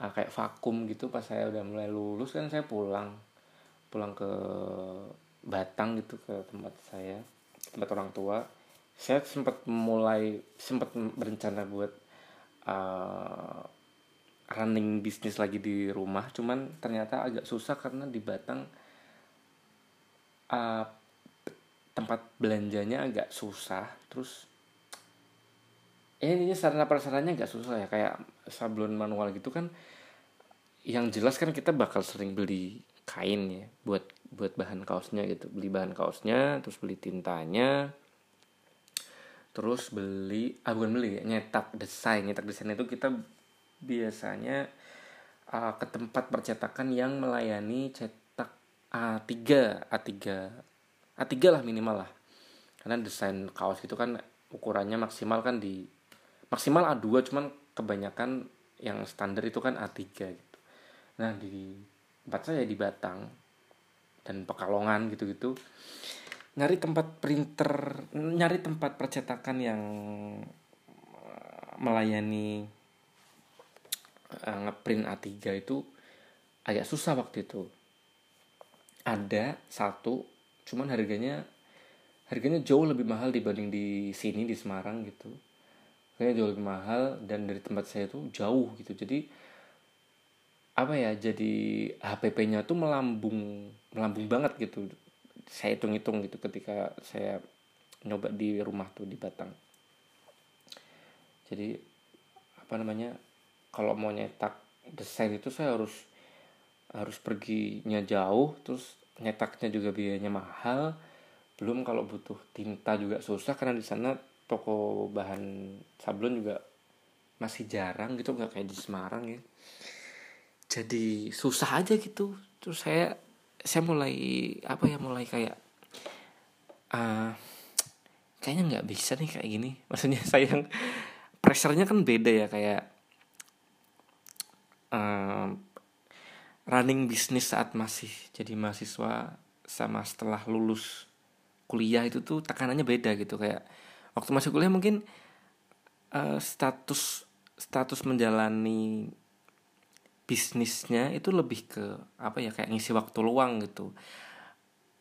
uh, 0.01 0.11
kayak 0.13 0.33
vakum 0.33 0.85
gitu 0.85 1.09
pas 1.09 1.25
saya 1.25 1.49
udah 1.49 1.65
mulai 1.65 1.89
lulus 1.89 2.37
kan 2.37 2.53
saya 2.53 2.65
pulang 2.65 3.17
pulang 3.91 4.15
ke 4.15 4.31
Batang 5.41 5.97
gitu 5.97 6.21
ke 6.21 6.45
tempat 6.53 6.75
saya 6.87 7.19
tempat 7.73 7.89
orang 7.97 8.11
tua. 8.13 8.45
Saya 8.93 9.25
sempat 9.25 9.65
mulai 9.65 10.37
sempat 10.61 10.93
berencana 10.93 11.65
buat 11.65 11.89
uh, 12.69 13.65
running 14.53 15.01
bisnis 15.01 15.41
lagi 15.41 15.57
di 15.57 15.89
rumah. 15.89 16.29
Cuman 16.31 16.77
ternyata 16.77 17.25
agak 17.25 17.45
susah 17.49 17.81
karena 17.81 18.05
di 18.05 18.21
Batang 18.21 18.61
uh, 20.53 20.85
tempat 21.97 22.21
belanjanya 22.37 23.09
agak 23.09 23.33
susah. 23.33 23.89
Terus 24.13 24.45
eh, 26.21 26.37
ini 26.37 26.53
sarana 26.53 26.85
prasarannya 26.85 27.33
agak 27.33 27.49
susah 27.49 27.81
ya. 27.81 27.89
Kayak 27.89 28.21
sablon 28.45 28.93
manual 28.93 29.33
gitu 29.33 29.49
kan 29.49 29.73
yang 30.85 31.13
jelas 31.13 31.37
kan 31.37 31.53
kita 31.53 31.77
bakal 31.77 32.01
sering 32.01 32.33
beli 32.33 32.81
kain 33.11 33.51
ya 33.51 33.67
buat 33.83 34.07
buat 34.31 34.55
bahan 34.55 34.87
kaosnya 34.87 35.27
gitu. 35.27 35.51
Beli 35.51 35.67
bahan 35.67 35.91
kaosnya 35.91 36.63
terus 36.63 36.79
beli 36.79 36.95
tintanya. 36.95 37.91
Terus 39.51 39.91
beli 39.91 40.55
ah 40.63 40.71
bukan 40.71 40.95
beli 40.95 41.19
ya, 41.19 41.23
nyetak 41.27 41.75
desain. 41.75 42.23
Nyetak 42.23 42.47
desain 42.47 42.71
itu 42.71 42.87
kita 42.87 43.11
biasanya 43.83 44.71
uh, 45.51 45.75
ke 45.75 45.87
tempat 45.91 46.31
percetakan 46.31 46.95
yang 46.95 47.19
melayani 47.19 47.91
cetak 47.91 48.55
A3 48.95 49.35
A3 49.91 50.11
A3 51.19 51.35
lah 51.51 51.63
minimal 51.67 52.07
lah. 52.07 52.11
Karena 52.79 53.03
desain 53.03 53.51
kaos 53.51 53.83
itu 53.83 53.99
kan 53.99 54.15
ukurannya 54.55 54.97
maksimal 55.03 55.43
kan 55.43 55.59
di 55.59 55.83
maksimal 56.47 56.87
A2 56.95 57.07
cuman 57.27 57.51
kebanyakan 57.75 58.47
yang 58.79 59.03
standar 59.05 59.43
itu 59.43 59.59
kan 59.59 59.75
A3 59.75 59.99
gitu. 60.15 60.59
Nah 61.19 61.35
di 61.37 61.83
tempat 62.27 62.43
saya 62.45 62.63
di 62.67 62.77
Batang 62.77 63.27
dan 64.25 64.45
Pekalongan 64.45 65.11
gitu-gitu 65.13 65.57
nyari 66.59 66.77
tempat 66.83 67.23
printer 67.23 68.05
nyari 68.13 68.59
tempat 68.59 68.99
percetakan 68.99 69.57
yang 69.63 69.83
eh, 71.15 71.71
melayani 71.79 72.67
uh, 74.47 74.59
ngeprint 74.67 75.07
A3 75.07 75.27
itu 75.63 75.83
agak 76.67 76.87
susah 76.87 77.19
waktu 77.19 77.47
itu. 77.47 77.67
Ada 79.07 79.57
satu 79.73 80.27
cuman 80.69 80.93
harganya 80.93 81.43
harganya 82.31 82.63
jauh 82.63 82.87
lebih 82.87 83.09
mahal 83.09 83.35
dibanding 83.35 83.73
di 83.73 83.87
sini 84.15 84.47
di 84.47 84.55
Semarang 84.55 85.03
gitu. 85.07 85.31
Harganya 86.19 86.45
jauh 86.45 86.51
lebih 86.53 86.67
mahal 86.67 87.03
dan 87.25 87.49
dari 87.49 87.59
tempat 87.65 87.89
saya 87.89 88.07
itu 88.07 88.29
jauh 88.31 88.71
gitu. 88.79 88.93
Jadi 88.95 89.27
apa 90.85 90.95
ya 90.97 91.13
jadi 91.17 91.53
HPP-nya 92.01 92.65
tuh 92.65 92.77
melambung 92.79 93.71
melambung 93.93 94.27
banget 94.31 94.53
gitu. 94.57 94.89
Saya 95.51 95.75
hitung-hitung 95.75 96.23
gitu 96.25 96.39
ketika 96.39 96.95
saya 97.03 97.43
nyoba 98.07 98.33
di 98.33 98.63
rumah 98.63 98.89
tuh 98.95 99.05
di 99.05 99.19
Batang. 99.19 99.51
Jadi 101.51 101.75
apa 102.63 102.75
namanya 102.79 103.13
kalau 103.75 103.99
mau 103.99 104.15
nyetak 104.15 104.57
desain 104.95 105.35
itu 105.35 105.51
saya 105.51 105.75
harus 105.75 105.93
harus 106.91 107.19
perginya 107.23 108.03
jauh 108.03 108.55
terus 108.63 108.99
nyetaknya 109.19 109.69
juga 109.69 109.91
biayanya 109.91 110.31
mahal. 110.31 110.95
Belum 111.61 111.85
kalau 111.85 112.09
butuh 112.09 112.41
tinta 112.57 112.97
juga 112.97 113.21
susah 113.21 113.53
karena 113.59 113.77
di 113.77 113.85
sana 113.85 114.17
toko 114.49 115.07
bahan 115.13 115.77
sablon 116.01 116.41
juga 116.41 116.57
masih 117.41 117.69
jarang 117.69 118.17
gitu 118.17 118.37
nggak 118.37 118.53
kayak 118.57 118.69
di 118.69 118.77
Semarang 118.77 119.25
ya 119.29 119.41
jadi 120.71 121.35
susah 121.35 121.83
aja 121.83 121.99
gitu. 121.99 122.39
Terus 122.63 122.87
saya 122.87 123.19
saya 123.61 123.83
mulai 123.83 124.15
apa 124.65 124.87
ya 124.87 124.97
mulai 125.03 125.27
kayak 125.27 125.59
uh, 126.95 127.35
kayaknya 128.39 128.79
nggak 128.79 128.87
bisa 128.87 129.19
nih 129.19 129.29
kayak 129.35 129.49
gini. 129.51 129.71
Maksudnya 129.91 130.23
saya 130.23 130.47
yang 130.47 130.63
pressernya 131.43 131.85
kan 131.85 132.07
beda 132.07 132.31
ya 132.31 132.47
kayak 132.47 132.83
uh, 134.95 135.51
running 136.71 137.11
bisnis 137.11 137.51
saat 137.51 137.75
masih 137.75 138.13
jadi 138.31 138.55
mahasiswa 138.55 139.35
sama 139.67 140.07
setelah 140.07 140.47
lulus 140.47 141.11
kuliah 141.67 142.07
itu 142.07 142.23
tuh 142.23 142.47
tekanannya 142.47 142.87
beda 142.87 143.19
gitu. 143.19 143.35
Kayak 143.43 143.67
waktu 144.15 144.31
masih 144.31 144.55
kuliah 144.55 144.71
mungkin 144.71 145.03
uh, 146.15 146.39
status 146.39 147.27
status 147.59 148.07
menjalani 148.07 149.11
bisnisnya 150.31 151.11
itu 151.11 151.35
lebih 151.35 151.67
ke 151.67 151.85
apa 152.23 152.39
ya 152.39 152.55
kayak 152.55 152.71
ngisi 152.71 152.95
waktu 152.95 153.19
luang 153.27 153.59
gitu. 153.67 153.91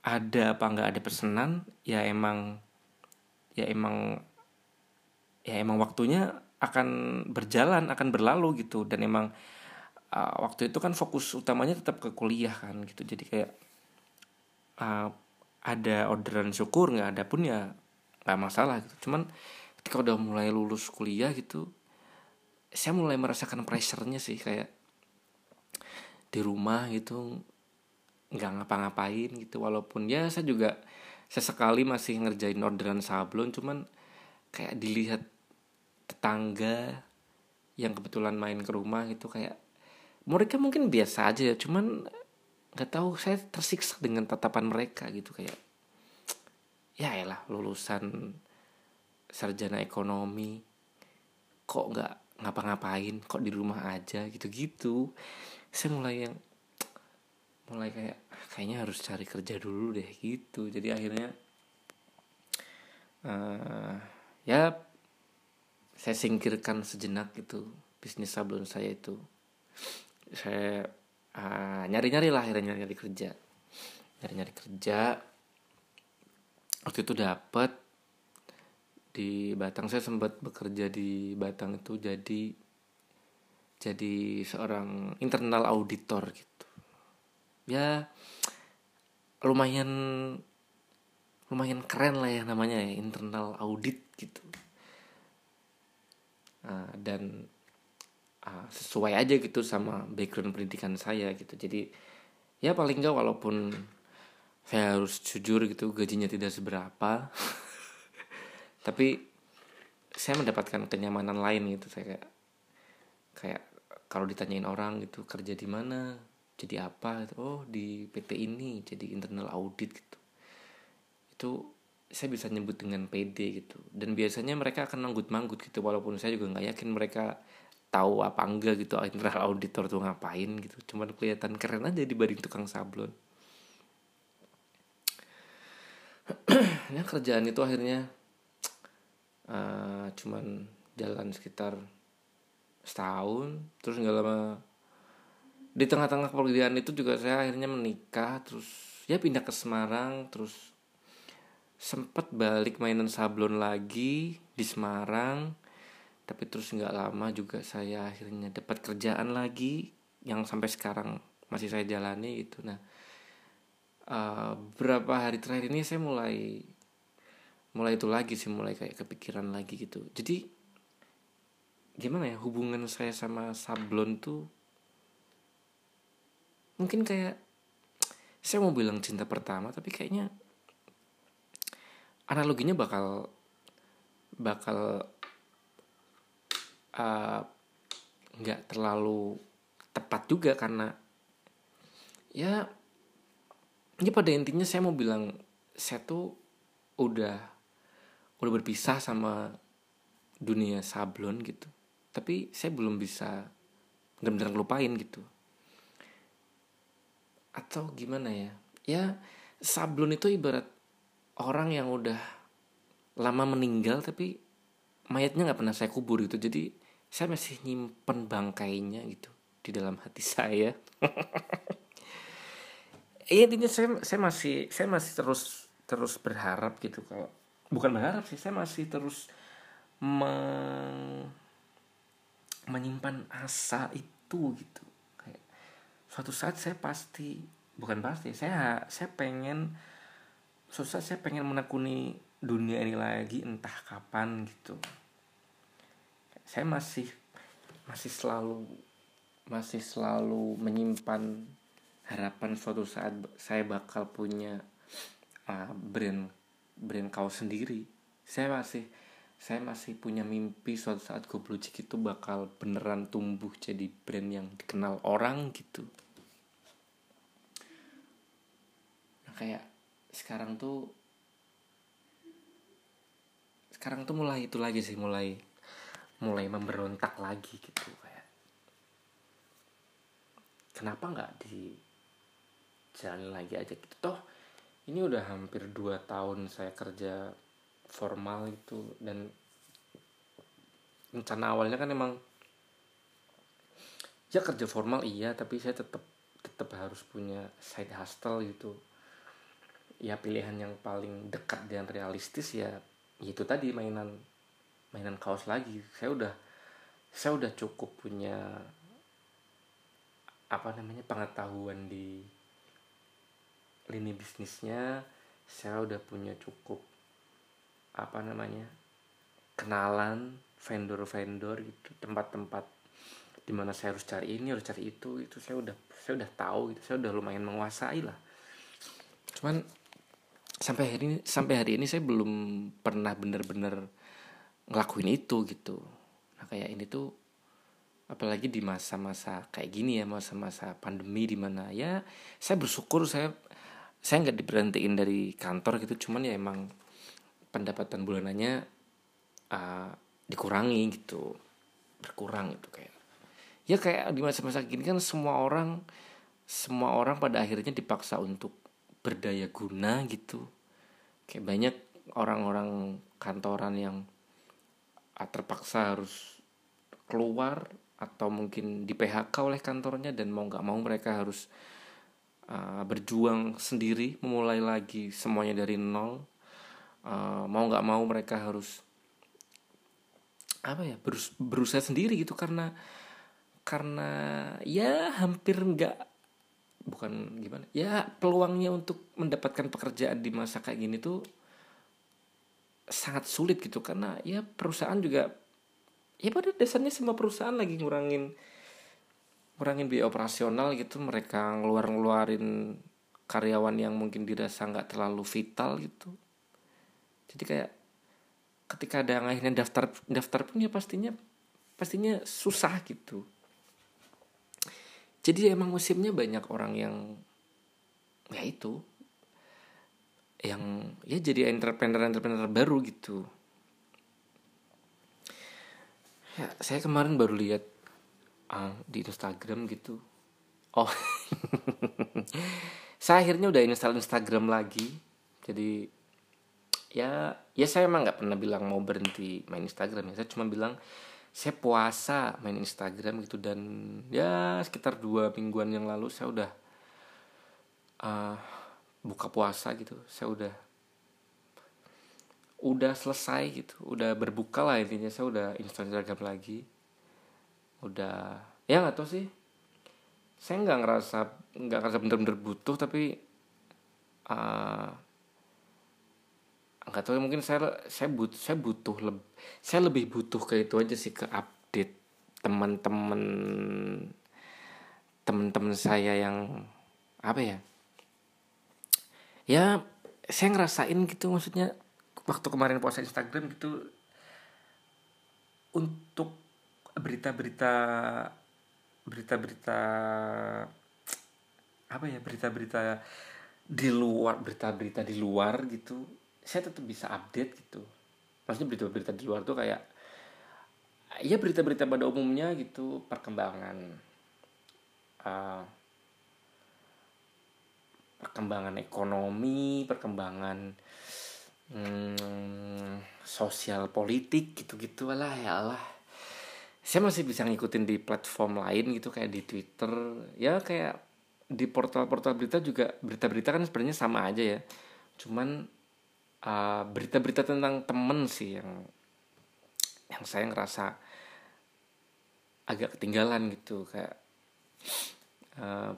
Ada 0.01 0.57
apa 0.57 0.65
nggak 0.65 0.87
ada 0.89 0.99
pesanan 1.05 1.51
ya 1.85 2.01
emang 2.01 2.57
ya 3.53 3.69
emang 3.69 4.17
ya 5.45 5.61
emang 5.61 5.77
waktunya 5.77 6.33
akan 6.57 6.87
berjalan 7.29 7.93
akan 7.93 8.07
berlalu 8.09 8.65
gitu. 8.65 8.89
Dan 8.89 9.05
emang 9.05 9.29
uh, 10.09 10.35
waktu 10.41 10.73
itu 10.73 10.81
kan 10.81 10.97
fokus 10.97 11.29
utamanya 11.37 11.77
tetap 11.77 12.01
ke 12.01 12.09
kuliah 12.17 12.53
kan 12.57 12.81
gitu. 12.89 13.05
Jadi 13.05 13.23
kayak 13.29 13.51
uh, 14.81 15.13
ada 15.61 16.09
orderan 16.09 16.49
syukur 16.49 16.89
nggak 16.89 17.13
ada 17.13 17.23
pun 17.29 17.45
ya 17.45 17.69
nggak 18.25 18.39
masalah 18.41 18.81
gitu. 18.81 19.05
Cuman 19.05 19.29
ketika 19.77 20.01
udah 20.01 20.17
mulai 20.17 20.49
lulus 20.49 20.89
kuliah 20.89 21.29
gitu 21.37 21.69
saya 22.69 22.93
mulai 22.93 23.17
merasakan 23.17 23.65
pressure-nya 23.65 24.21
sih 24.21 24.37
kayak 24.37 24.78
di 26.29 26.39
rumah 26.41 26.89
gitu 26.93 27.41
nggak 28.29 28.51
ngapa-ngapain 28.61 29.33
gitu. 29.37 29.61
Walaupun 29.65 30.09
ya 30.09 30.29
saya 30.29 30.45
juga 30.45 30.77
sesekali 31.29 31.85
masih 31.85 32.25
ngerjain 32.25 32.57
orderan 32.61 33.05
sablon 33.05 33.53
cuman 33.53 33.85
kayak 34.49 34.81
dilihat 34.81 35.21
tetangga 36.09 37.05
yang 37.77 37.93
kebetulan 37.93 38.33
main 38.33 38.57
ke 38.65 38.71
rumah 38.73 39.05
gitu 39.05 39.29
kayak 39.29 39.55
mereka 40.25 40.57
mungkin 40.57 40.89
biasa 40.89 41.29
aja 41.29 41.53
ya 41.53 41.55
cuman 41.55 42.09
nggak 42.73 42.89
tahu 42.89 43.13
saya 43.13 43.37
tersiksa 43.37 44.01
dengan 44.01 44.25
tatapan 44.25 44.67
mereka 44.67 45.07
gitu 45.13 45.37
kayak 45.37 45.55
ya 46.97 47.13
elah 47.15 47.45
lulusan 47.47 48.33
sarjana 49.29 49.79
ekonomi 49.79 50.59
kok 51.69 51.93
nggak 51.93 52.13
ngapa-ngapain 52.41 53.21
kok 53.23 53.41
di 53.45 53.53
rumah 53.53 53.93
aja 53.93 54.25
gitu-gitu 54.27 55.13
saya 55.69 55.89
mulai 55.93 56.15
yang 56.27 56.35
mulai 57.69 57.93
kayak 57.93 58.17
kayaknya 58.49 58.77
harus 58.81 58.97
cari 58.99 59.25
kerja 59.25 59.55
dulu 59.61 59.93
deh 59.93 60.09
gitu. 60.17 60.67
Jadi 60.67 60.89
akhirnya 60.89 61.29
uh, 63.29 63.95
ya 64.43 64.73
saya 65.99 66.15
singkirkan 66.15 66.81
sejenak 66.81 67.35
gitu 67.37 67.69
bisnis 68.01 68.33
sablon 68.33 68.65
saya 68.65 68.89
itu. 68.95 69.19
Saya 70.33 70.87
uh, 71.37 71.83
nyari-nyari 71.85 72.33
lah 72.33 72.41
akhirnya 72.43 72.73
nyari-nyari 72.73 72.95
kerja. 72.97 73.29
Nyari-nyari 74.23 74.53
kerja. 74.55 74.99
Waktu 76.79 76.99
itu 77.03 77.13
dapat 77.13 77.71
di 79.13 79.51
Batang. 79.53 79.91
Saya 79.91 79.99
sempat 79.99 80.39
bekerja 80.39 80.87
di 80.87 81.35
Batang 81.35 81.75
itu 81.77 81.99
jadi 81.99 82.55
jadi 83.79 84.43
seorang 84.43 85.15
internal 85.23 85.63
auditor 85.71 86.27
gitu. 86.35 86.67
Ya 87.71 88.11
lumayan 89.39 89.89
lumayan 91.47 91.81
keren 91.87 92.19
lah 92.19 92.29
ya 92.29 92.43
namanya 92.43 92.75
ya 92.75 92.91
internal 92.99 93.55
audit 93.57 94.03
gitu. 94.19 94.43
Uh, 96.59 96.91
dan 96.99 97.47
uh, 98.43 98.67
sesuai 98.67 99.15
aja 99.15 99.39
gitu 99.39 99.63
sama 99.63 100.03
background 100.11 100.51
pendidikan 100.51 100.99
saya 100.99 101.31
gitu. 101.39 101.55
Jadi 101.55 101.87
ya 102.59 102.75
paling 102.75 102.99
nggak 102.99 103.15
walaupun 103.15 103.71
saya 104.67 104.99
harus 104.99 105.23
jujur 105.23 105.65
gitu 105.71 105.95
gajinya 105.95 106.29
tidak 106.29 106.53
seberapa 106.53 107.31
tapi 108.85 109.17
saya 110.13 110.35
mendapatkan 110.35 110.83
kenyamanan 110.91 111.39
lain 111.39 111.79
gitu. 111.79 111.87
Saya 111.87 112.03
kayak 112.11 112.25
kayak 113.39 113.61
kalau 114.09 114.25
ditanyain 114.25 114.65
orang 114.65 115.05
gitu 115.05 115.23
kerja 115.29 115.53
di 115.53 115.69
mana? 115.69 116.17
Jadi 116.57 116.75
apa? 116.81 117.23
Gitu. 117.23 117.33
oh 117.37 117.61
di 117.69 118.09
PT 118.09 118.35
ini 118.35 118.81
jadi 118.81 119.05
internal 119.13 119.47
audit 119.53 119.93
gitu. 119.93 120.17
Itu 121.37 121.49
saya 122.09 122.33
bisa 122.33 122.49
nyebut 122.49 122.81
dengan 122.81 123.05
PD 123.05 123.63
gitu. 123.63 123.77
Dan 123.93 124.17
biasanya 124.17 124.57
mereka 124.57 124.89
akan 124.89 125.05
manggut-manggut 125.05 125.61
gitu 125.61 125.85
walaupun 125.85 126.17
saya 126.17 126.35
juga 126.35 126.57
nggak 126.57 126.73
yakin 126.73 126.89
mereka 126.89 127.37
tahu 127.93 128.21
apa 128.25 128.41
enggak 128.45 128.81
gitu 128.81 128.97
internal 129.09 129.45
auditor 129.45 129.85
tuh 129.85 130.01
ngapain 130.01 130.57
gitu. 130.57 130.77
Cuman 130.89 131.13
kelihatan 131.13 131.53
keren 131.61 131.85
aja 131.85 132.01
dibanding 132.01 132.41
tukang 132.41 132.65
sablon. 132.65 133.13
Ya 136.89 137.05
kerjaan 137.05 137.45
itu 137.45 137.61
akhirnya 137.61 138.09
uh, 139.45 140.09
cuman 140.17 140.65
jalan 140.97 141.29
sekitar 141.29 141.77
setahun 142.89 143.61
terus 143.85 144.01
nggak 144.01 144.15
lama 144.17 144.57
di 145.77 145.85
tengah-tengah 145.85 146.33
pekerjaan 146.33 146.73
itu 146.81 146.91
juga 146.97 147.13
saya 147.21 147.45
akhirnya 147.45 147.69
menikah 147.69 148.41
terus 148.41 148.65
ya 149.05 149.21
pindah 149.21 149.45
ke 149.45 149.53
Semarang 149.53 150.27
terus 150.33 150.73
sempat 151.79 152.33
balik 152.33 152.81
mainan 152.81 153.07
sablon 153.07 153.61
lagi 153.61 154.35
di 154.35 154.65
Semarang 154.65 155.53
tapi 156.27 156.45
terus 156.45 156.69
nggak 156.75 156.93
lama 156.93 157.31
juga 157.31 157.61
saya 157.65 158.09
akhirnya 158.11 158.53
dapat 158.53 158.83
kerjaan 158.83 159.33
lagi 159.33 159.89
yang 160.25 160.43
sampai 160.43 160.69
sekarang 160.69 161.17
masih 161.49 161.73
saya 161.73 161.87
jalani 161.87 162.45
gitu. 162.45 162.61
Nah 162.61 162.77
uh, 164.11 164.53
berapa 164.77 165.09
hari 165.09 165.41
terakhir 165.41 165.73
ini 165.73 165.81
saya 165.81 165.97
mulai 165.97 166.61
mulai 167.73 167.97
itu 167.97 168.05
lagi 168.05 168.37
sih 168.37 168.51
mulai 168.51 168.77
kayak 168.77 168.99
kepikiran 168.99 169.49
lagi 169.49 169.79
gitu. 169.79 170.05
Jadi 170.13 170.58
gimana 171.99 172.31
ya 172.31 172.39
hubungan 172.39 172.87
saya 172.87 173.11
sama 173.11 173.51
sablon 173.51 174.23
tuh 174.23 174.47
mungkin 176.79 177.03
kayak 177.03 177.35
saya 178.39 178.63
mau 178.63 178.71
bilang 178.71 179.03
cinta 179.03 179.27
pertama 179.27 179.75
tapi 179.75 179.91
kayaknya 179.91 180.31
analoginya 182.31 182.71
bakal 182.71 183.27
bakal 184.39 185.03
uh, 186.95 187.41
nggak 188.39 188.59
uh, 188.63 188.65
terlalu 188.71 189.35
tepat 189.91 190.21
juga 190.31 190.55
karena 190.55 190.95
ya 192.31 192.63
ini 193.99 194.09
pada 194.15 194.31
intinya 194.31 194.63
saya 194.63 194.87
mau 194.87 194.95
bilang 194.95 195.35
saya 195.75 195.99
tuh 195.99 196.31
udah 196.95 197.35
udah 198.39 198.51
berpisah 198.55 199.03
sama 199.03 199.51
dunia 200.39 200.79
sablon 200.79 201.43
gitu 201.43 201.67
tapi 202.09 202.49
saya 202.53 202.73
belum 202.73 202.97
bisa 202.97 203.45
benar-benar 204.19 204.49
ngelupain 204.51 204.91
gitu. 204.99 205.21
Atau 207.55 207.91
gimana 207.95 208.29
ya? 208.31 208.51
Ya 208.85 209.03
sablon 209.59 210.15
itu 210.15 210.31
ibarat 210.31 210.65
orang 211.39 211.75
yang 211.75 211.91
udah 211.91 212.19
lama 213.19 213.43
meninggal 213.55 213.99
tapi 213.99 214.39
mayatnya 215.11 215.51
nggak 215.51 215.59
pernah 215.59 215.75
saya 215.75 215.91
kubur 215.91 216.23
gitu. 216.25 216.39
Jadi 216.39 216.73
saya 217.09 217.31
masih 217.31 217.57
nyimpen 217.65 218.29
bangkainya 218.29 219.01
gitu 219.09 219.29
di 219.63 219.69
dalam 219.73 219.97
hati 220.01 220.23
saya. 220.35 220.73
Iya 223.29 223.45
intinya 223.45 223.69
saya 223.69 224.01
saya 224.01 224.19
masih 224.25 224.55
saya 224.73 224.87
masih 224.89 225.11
terus 225.13 225.69
terus 225.85 226.17
berharap 226.17 226.81
gitu 226.81 227.05
kalau 227.05 227.29
bukan 227.69 227.93
berharap 227.93 228.25
sih 228.25 228.37
saya 228.41 228.57
masih 228.57 228.89
terus 228.89 229.29
meng, 230.01 231.29
menyimpan 232.69 233.25
asa 233.33 233.89
itu 233.97 234.53
gitu. 234.53 234.85
Kayak 235.17 235.41
suatu 236.07 236.29
saat 236.29 236.55
saya 236.55 236.77
pasti 236.77 237.41
bukan 237.79 237.99
pasti 237.99 238.31
saya 238.37 238.85
saya 238.87 239.09
pengen 239.09 239.73
suatu 240.69 240.97
saat 240.97 241.05
saya 241.05 241.19
pengen 241.19 241.49
menekuni 241.49 242.13
dunia 242.39 242.79
ini 242.79 242.95
lagi 242.95 243.41
entah 243.41 243.73
kapan 243.89 244.45
gitu. 244.47 244.77
Saya 246.45 246.63
masih 246.63 247.09
masih 247.89 248.13
selalu 248.13 248.69
masih 249.49 249.81
selalu 249.81 250.55
menyimpan 250.61 251.41
harapan 252.05 252.53
suatu 252.53 252.85
saat 252.85 253.13
saya 253.37 253.65
bakal 253.65 254.05
punya 254.09 254.61
uh, 255.49 255.73
brand 255.73 256.29
brand 256.77 257.09
kaos 257.09 257.41
sendiri. 257.41 257.85
Saya 258.23 258.53
masih 258.53 258.85
saya 259.39 259.63
masih 259.63 259.95
punya 259.95 260.27
mimpi 260.27 260.75
suatu 260.75 260.99
saat 260.99 261.23
Goblucik 261.23 261.87
itu 261.87 261.95
bakal 261.95 262.51
beneran 262.59 263.07
tumbuh 263.07 263.55
jadi 263.55 263.87
brand 263.87 264.29
yang 264.29 264.47
dikenal 264.59 264.99
orang 265.07 265.55
gitu. 265.55 265.87
Nah, 269.23 269.33
kayak 269.39 269.63
sekarang 270.11 270.59
tuh 270.59 270.91
sekarang 273.71 274.03
tuh 274.03 274.11
mulai 274.11 274.51
itu 274.51 274.59
lagi 274.59 274.83
sih 274.83 274.99
mulai 274.99 275.39
mulai 276.19 276.51
memberontak 276.51 277.15
lagi 277.15 277.63
gitu 277.63 277.95
kayak. 278.03 278.27
Kenapa 280.75 281.15
nggak 281.15 281.31
di 281.47 281.79
jalan 282.91 283.31
lagi 283.31 283.55
aja 283.55 283.71
gitu? 283.71 283.95
Toh 284.03 284.19
ini 284.91 284.99
udah 284.99 285.31
hampir 285.31 285.71
2 285.71 285.95
tahun 286.03 286.51
saya 286.51 286.75
kerja 286.75 287.31
formal 287.89 288.47
itu. 288.49 288.95
Dan 289.01 289.27
rencana 291.09 291.57
awalnya 291.57 291.77
kan 291.81 291.89
emang 291.89 292.13
ya 294.29 294.45
kerja 294.45 294.69
formal 294.69 295.01
iya 295.01 295.33
tapi 295.33 295.57
saya 295.57 295.73
tetap 295.73 296.05
tetap 296.45 296.69
harus 296.77 297.01
punya 297.03 297.49
side 297.59 297.91
hustle 297.97 298.45
gitu. 298.45 298.77
Ya 299.99 300.15
pilihan 300.15 300.55
yang 300.55 300.73
paling 300.79 301.27
dekat 301.27 301.67
dan 301.67 301.83
realistis 301.89 302.55
ya 302.55 302.71
itu 303.19 303.43
tadi 303.43 303.75
mainan 303.75 304.15
mainan 304.95 305.19
kaos 305.19 305.49
lagi. 305.49 305.83
Saya 305.97 306.15
udah 306.15 306.33
saya 307.09 307.35
udah 307.35 307.51
cukup 307.57 307.99
punya 307.99 308.37
apa 310.49 310.69
namanya 310.77 311.03
pengetahuan 311.03 311.89
di 311.91 312.23
lini 313.89 314.11
bisnisnya. 314.15 315.03
Saya 315.49 315.81
udah 315.81 315.97
punya 315.97 316.37
cukup 316.37 316.88
apa 317.99 318.23
namanya 318.23 318.67
kenalan 319.59 320.39
vendor-vendor 320.59 321.59
gitu 321.63 321.89
tempat-tempat 321.99 322.63
di 323.43 323.53
mana 323.57 323.73
saya 323.73 323.97
harus 323.97 324.05
cari 324.05 324.37
ini 324.37 324.53
harus 324.53 324.61
cari 324.61 324.93
itu 324.93 325.19
itu 325.25 325.41
saya 325.41 325.57
udah 325.57 325.75
saya 325.97 326.21
udah 326.21 326.29
tahu 326.37 326.61
gitu 326.71 326.81
saya 326.85 326.95
udah 327.01 327.11
lumayan 327.11 327.43
menguasai 327.43 328.05
lah. 328.05 328.13
Cuman 329.33 329.65
sampai 330.59 330.85
hari 330.91 331.03
ini 331.07 331.17
sampai 331.25 331.55
hari 331.57 331.71
ini 331.79 331.89
saya 331.89 332.03
belum 332.05 332.31
pernah 332.83 333.15
bener-bener 333.17 333.89
ngelakuin 334.69 335.09
itu 335.09 335.47
gitu. 335.49 335.81
Nah 336.37 336.45
kayak 336.45 336.69
ini 336.77 336.85
tuh 336.85 337.09
apalagi 338.09 338.49
di 338.49 338.61
masa-masa 338.61 339.49
kayak 339.49 339.69
gini 339.69 340.01
ya 340.01 340.05
masa-masa 340.05 340.77
pandemi 340.77 341.29
di 341.29 341.37
mana 341.37 341.69
ya 341.73 342.01
saya 342.41 342.57
bersyukur 342.57 343.05
saya 343.05 343.33
saya 344.01 344.29
nggak 344.29 344.37
diberhentiin 344.45 344.93
dari 344.93 345.33
kantor 345.33 345.81
gitu. 345.83 346.09
Cuman 346.09 346.27
ya 346.27 346.37
emang 346.37 346.69
pendapatan 347.49 348.05
bulanannya 348.05 348.63
uh, 349.53 349.91
dikurangi 350.29 350.81
gitu. 350.93 351.35
Berkurang 351.99 352.55
gitu 352.57 352.69
kayak. 352.71 352.95
Ya 353.69 353.77
kayak 353.77 354.13
di 354.17 354.21
masa-masa 354.25 354.65
gini 354.65 354.81
kan 354.81 354.97
semua 354.97 355.41
orang 355.45 355.85
semua 356.49 356.97
orang 356.97 357.21
pada 357.21 357.45
akhirnya 357.45 357.69
dipaksa 357.69 358.17
untuk 358.17 358.53
berdaya 359.05 359.49
guna 359.53 360.01
gitu. 360.09 360.49
Kayak 361.29 361.45
banyak 361.45 361.75
orang-orang 362.17 362.97
kantoran 363.21 363.75
yang 363.77 363.97
uh, 365.19 365.29
terpaksa 365.29 365.93
harus 365.93 366.41
keluar 367.09 367.69
atau 367.99 368.31
mungkin 368.31 368.87
di 368.87 368.95
PHK 368.95 369.35
oleh 369.43 369.59
kantornya 369.59 370.15
dan 370.15 370.31
mau 370.31 370.47
nggak 370.47 370.63
mau 370.63 370.79
mereka 370.79 371.19
harus 371.19 371.51
uh, 372.47 372.81
berjuang 372.87 373.59
sendiri 373.59 374.15
memulai 374.23 374.63
lagi 374.63 375.11
semuanya 375.11 375.67
dari 375.67 375.75
nol 375.75 376.23
uh, 377.05 377.45
mau 377.45 377.67
nggak 377.67 377.85
mau 377.85 378.01
mereka 378.03 378.39
harus 378.39 378.81
apa 380.59 380.83
ya 380.83 380.99
berus 380.99 381.31
berusaha 381.39 381.79
sendiri 381.79 382.19
gitu 382.19 382.35
karena 382.35 382.75
karena 383.63 384.09
ya 384.67 385.13
hampir 385.15 385.55
nggak 385.55 385.95
bukan 386.89 387.39
gimana 387.39 387.69
ya 387.71 388.03
peluangnya 388.19 388.73
untuk 388.73 389.13
mendapatkan 389.15 389.69
pekerjaan 389.69 390.19
di 390.19 390.33
masa 390.33 390.59
kayak 390.59 390.79
gini 390.79 390.97
tuh 390.97 391.21
sangat 392.89 393.29
sulit 393.29 393.61
gitu 393.61 393.79
karena 393.85 394.17
ya 394.25 394.41
perusahaan 394.41 394.97
juga 394.97 395.29
ya 396.17 396.29
pada 396.33 396.51
dasarnya 396.51 396.89
semua 396.89 397.13
perusahaan 397.13 397.53
lagi 397.53 397.77
ngurangin 397.77 398.33
ngurangin 399.61 399.87
biaya 399.87 400.09
operasional 400.09 400.73
gitu 400.73 400.97
mereka 400.97 401.53
ngeluar 401.61 401.85
ngeluarin 401.87 402.79
karyawan 403.29 403.77
yang 403.77 403.93
mungkin 403.93 404.25
dirasa 404.25 404.65
nggak 404.65 404.97
terlalu 404.97 405.21
vital 405.21 405.77
gitu 405.77 406.09
jadi 407.29 407.43
kayak 407.45 407.69
ketika 408.69 409.01
ada 409.01 409.21
yang 409.21 409.25
akhirnya 409.29 409.65
daftar 409.65 409.89
daftar 410.05 410.41
pun 410.45 410.61
ya 410.61 410.69
pastinya 410.69 411.13
pastinya 411.73 412.21
susah 412.25 412.81
gitu. 412.85 413.25
Jadi 415.19 415.51
emang 415.51 415.73
musimnya 415.73 416.09
banyak 416.09 416.43
orang 416.49 416.73
yang 416.75 416.95
ya 418.29 418.45
itu 418.45 418.81
yang 420.39 420.95
ya 421.03 421.19
jadi 421.19 421.51
entrepreneur 421.51 422.07
entrepreneur 422.07 422.47
baru 422.47 422.79
gitu. 422.83 423.27
Ya 426.39 426.47
saya 426.63 426.79
kemarin 426.79 427.19
baru 427.19 427.35
lihat 427.35 427.63
uh, 428.53 428.71
di 428.87 429.03
Instagram 429.03 429.67
gitu. 429.67 429.99
Oh 430.77 430.85
saya 433.03 433.25
akhirnya 433.25 433.51
udah 433.51 433.61
install 433.65 433.97
Instagram 433.97 434.47
lagi. 434.47 434.87
Jadi 435.43 435.98
ya 436.89 437.37
ya 437.53 437.67
saya 437.69 437.85
emang 437.85 438.01
nggak 438.01 438.25
pernah 438.25 438.37
bilang 438.37 438.65
mau 438.65 438.81
berhenti 438.81 439.45
main 439.47 439.63
Instagram 439.65 440.13
ya. 440.13 440.21
Saya 440.21 440.29
cuma 440.29 440.49
bilang 440.49 440.73
saya 441.29 441.53
puasa 441.53 442.35
main 442.41 442.57
Instagram 442.57 443.21
gitu. 443.25 443.37
Dan 443.37 443.59
ya 444.09 444.59
sekitar 444.65 444.97
dua 444.97 445.29
mingguan 445.33 445.69
yang 445.69 445.85
lalu 445.85 446.09
saya 446.09 446.27
udah 446.33 446.49
uh, 448.03 448.35
buka 449.05 449.29
puasa 449.29 449.73
gitu. 449.77 450.01
Saya 450.09 450.27
udah 450.33 450.53
udah 452.59 452.93
selesai 452.97 453.43
gitu. 453.53 453.75
Udah 453.85 454.17
berbuka 454.17 454.65
lah 454.65 454.81
intinya. 454.81 455.07
Saya 455.13 455.25
udah 455.29 455.47
install 455.61 455.93
Instagram 455.93 456.19
lagi. 456.25 456.65
Udah 457.85 458.41
ya 458.65 458.81
nggak 458.81 458.97
tahu 458.97 459.07
sih. 459.07 459.25
Saya 460.41 460.63
nggak 460.65 460.79
ngerasa 460.83 461.17
nggak 461.59 461.79
ngerasa 461.83 461.99
bener-bener 462.01 462.35
butuh 462.39 462.75
tapi 462.79 463.19
uh, 464.31 465.08
nggak 466.89 467.05
tahu 467.05 467.21
mungkin 467.21 467.45
saya 467.45 467.79
saya 467.85 468.09
but 468.09 468.33
saya 468.33 468.57
butuh 468.57 468.97
lebih 468.99 469.25
saya 469.61 469.85
lebih 469.87 470.09
butuh 470.09 470.41
ke 470.43 470.65
itu 470.67 470.75
aja 470.81 470.95
sih 470.97 471.13
ke 471.13 471.29
update 471.29 471.95
teman-teman 472.41 473.21
temen-temen 475.23 475.73
saya 475.77 476.17
yang 476.17 476.65
apa 477.21 477.41
ya 477.43 477.57
ya 479.45 479.63
saya 480.25 480.49
ngerasain 480.53 480.99
gitu 481.09 481.29
maksudnya 481.29 481.77
waktu 482.25 482.47
kemarin 482.49 482.81
puasa 482.81 483.01
Instagram 483.01 483.49
gitu 483.53 483.89
untuk 485.73 486.37
berita-berita 486.97 487.73
berita-berita 489.05 489.79
apa 491.89 492.05
ya 492.05 492.19
berita-berita 492.21 493.01
di 493.69 493.89
luar 493.89 494.37
berita-berita 494.41 495.01
di 495.05 495.15
luar 495.17 495.65
gitu 495.69 496.18
saya 496.49 496.65
tetap 496.65 496.81
bisa 496.81 497.05
update 497.13 497.53
gitu. 497.53 497.85
Maksudnya 498.49 498.73
berita-berita 498.73 499.13
di 499.13 499.23
luar 499.29 499.45
tuh 499.45 499.53
kayak 499.53 499.81
ya 501.21 501.37
berita-berita 501.37 501.85
pada 501.85 502.09
umumnya 502.09 502.57
gitu 502.57 503.05
perkembangan 503.05 503.77
uh, 505.29 505.61
perkembangan 508.17 508.81
ekonomi 508.81 509.85
perkembangan 509.85 510.73
hmm, 511.69 512.97
sosial 513.21 513.93
politik 513.93 514.57
gitu-gitu 514.57 515.13
lah 515.13 515.37
ya 515.37 515.61
Allah. 515.61 515.83
Saya 516.81 517.05
masih 517.05 517.29
bisa 517.29 517.45
ngikutin 517.45 517.85
di 517.85 518.01
platform 518.01 518.65
lain 518.65 518.97
gitu 518.97 519.13
kayak 519.13 519.29
di 519.29 519.45
Twitter. 519.45 519.93
Ya 520.41 520.57
kayak 520.57 520.97
di 521.45 521.69
portal-portal 521.69 522.33
berita 522.33 522.57
juga 522.57 522.89
berita-berita 523.05 523.53
kan 523.53 523.61
sebenarnya 523.69 523.93
sama 523.93 524.25
aja 524.25 524.57
ya. 524.57 524.59
Cuman 525.21 525.77
berita 526.39 526.87
berita-berita 526.87 527.43
tentang 527.43 527.83
temen 527.83 528.23
sih 528.23 528.55
yang 528.55 528.87
yang 530.07 530.23
saya 530.23 530.47
ngerasa 530.47 530.95
agak 532.69 532.95
ketinggalan 532.95 533.51
gitu 533.51 533.83
kayak 533.89 534.15
uh, 535.59 535.91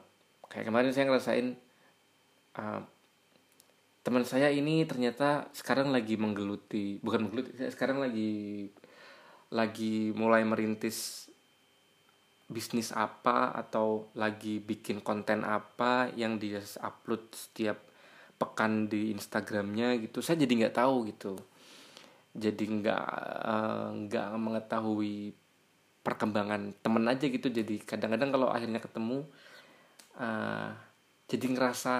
kayak 0.50 0.66
kemarin 0.66 0.90
saya 0.90 1.04
ngerasain 1.06 1.48
uh, 2.58 2.80
teman 4.02 4.26
saya 4.26 4.50
ini 4.50 4.82
ternyata 4.82 5.46
sekarang 5.54 5.94
lagi 5.94 6.18
menggeluti 6.18 6.98
bukan 6.98 7.28
menggeluti 7.28 7.54
sekarang 7.70 8.02
lagi 8.02 8.72
lagi 9.52 10.10
mulai 10.16 10.42
merintis 10.42 11.30
bisnis 12.50 12.90
apa 12.90 13.54
atau 13.54 14.10
lagi 14.18 14.58
bikin 14.58 15.00
konten 15.00 15.46
apa 15.46 16.10
yang 16.18 16.36
dia 16.36 16.60
upload 16.82 17.30
setiap 17.32 17.91
pekan 18.42 18.90
di 18.90 19.14
Instagramnya 19.14 19.94
gitu 20.02 20.18
saya 20.18 20.42
jadi 20.42 20.66
nggak 20.66 20.74
tahu 20.74 20.96
gitu. 21.14 21.38
Jadi 22.34 22.64
nggak 22.66 23.06
eh, 23.46 23.88
nggak 24.08 24.28
uh, 24.34 24.40
mengetahui 24.40 25.30
perkembangan 26.02 26.74
temen 26.82 27.06
aja 27.06 27.22
gitu. 27.30 27.46
Jadi 27.46 27.78
kadang-kadang 27.86 28.34
kalau 28.34 28.48
akhirnya 28.50 28.82
ketemu 28.82 29.22
uh, 30.18 30.74
jadi 31.30 31.46
ngerasa 31.54 31.94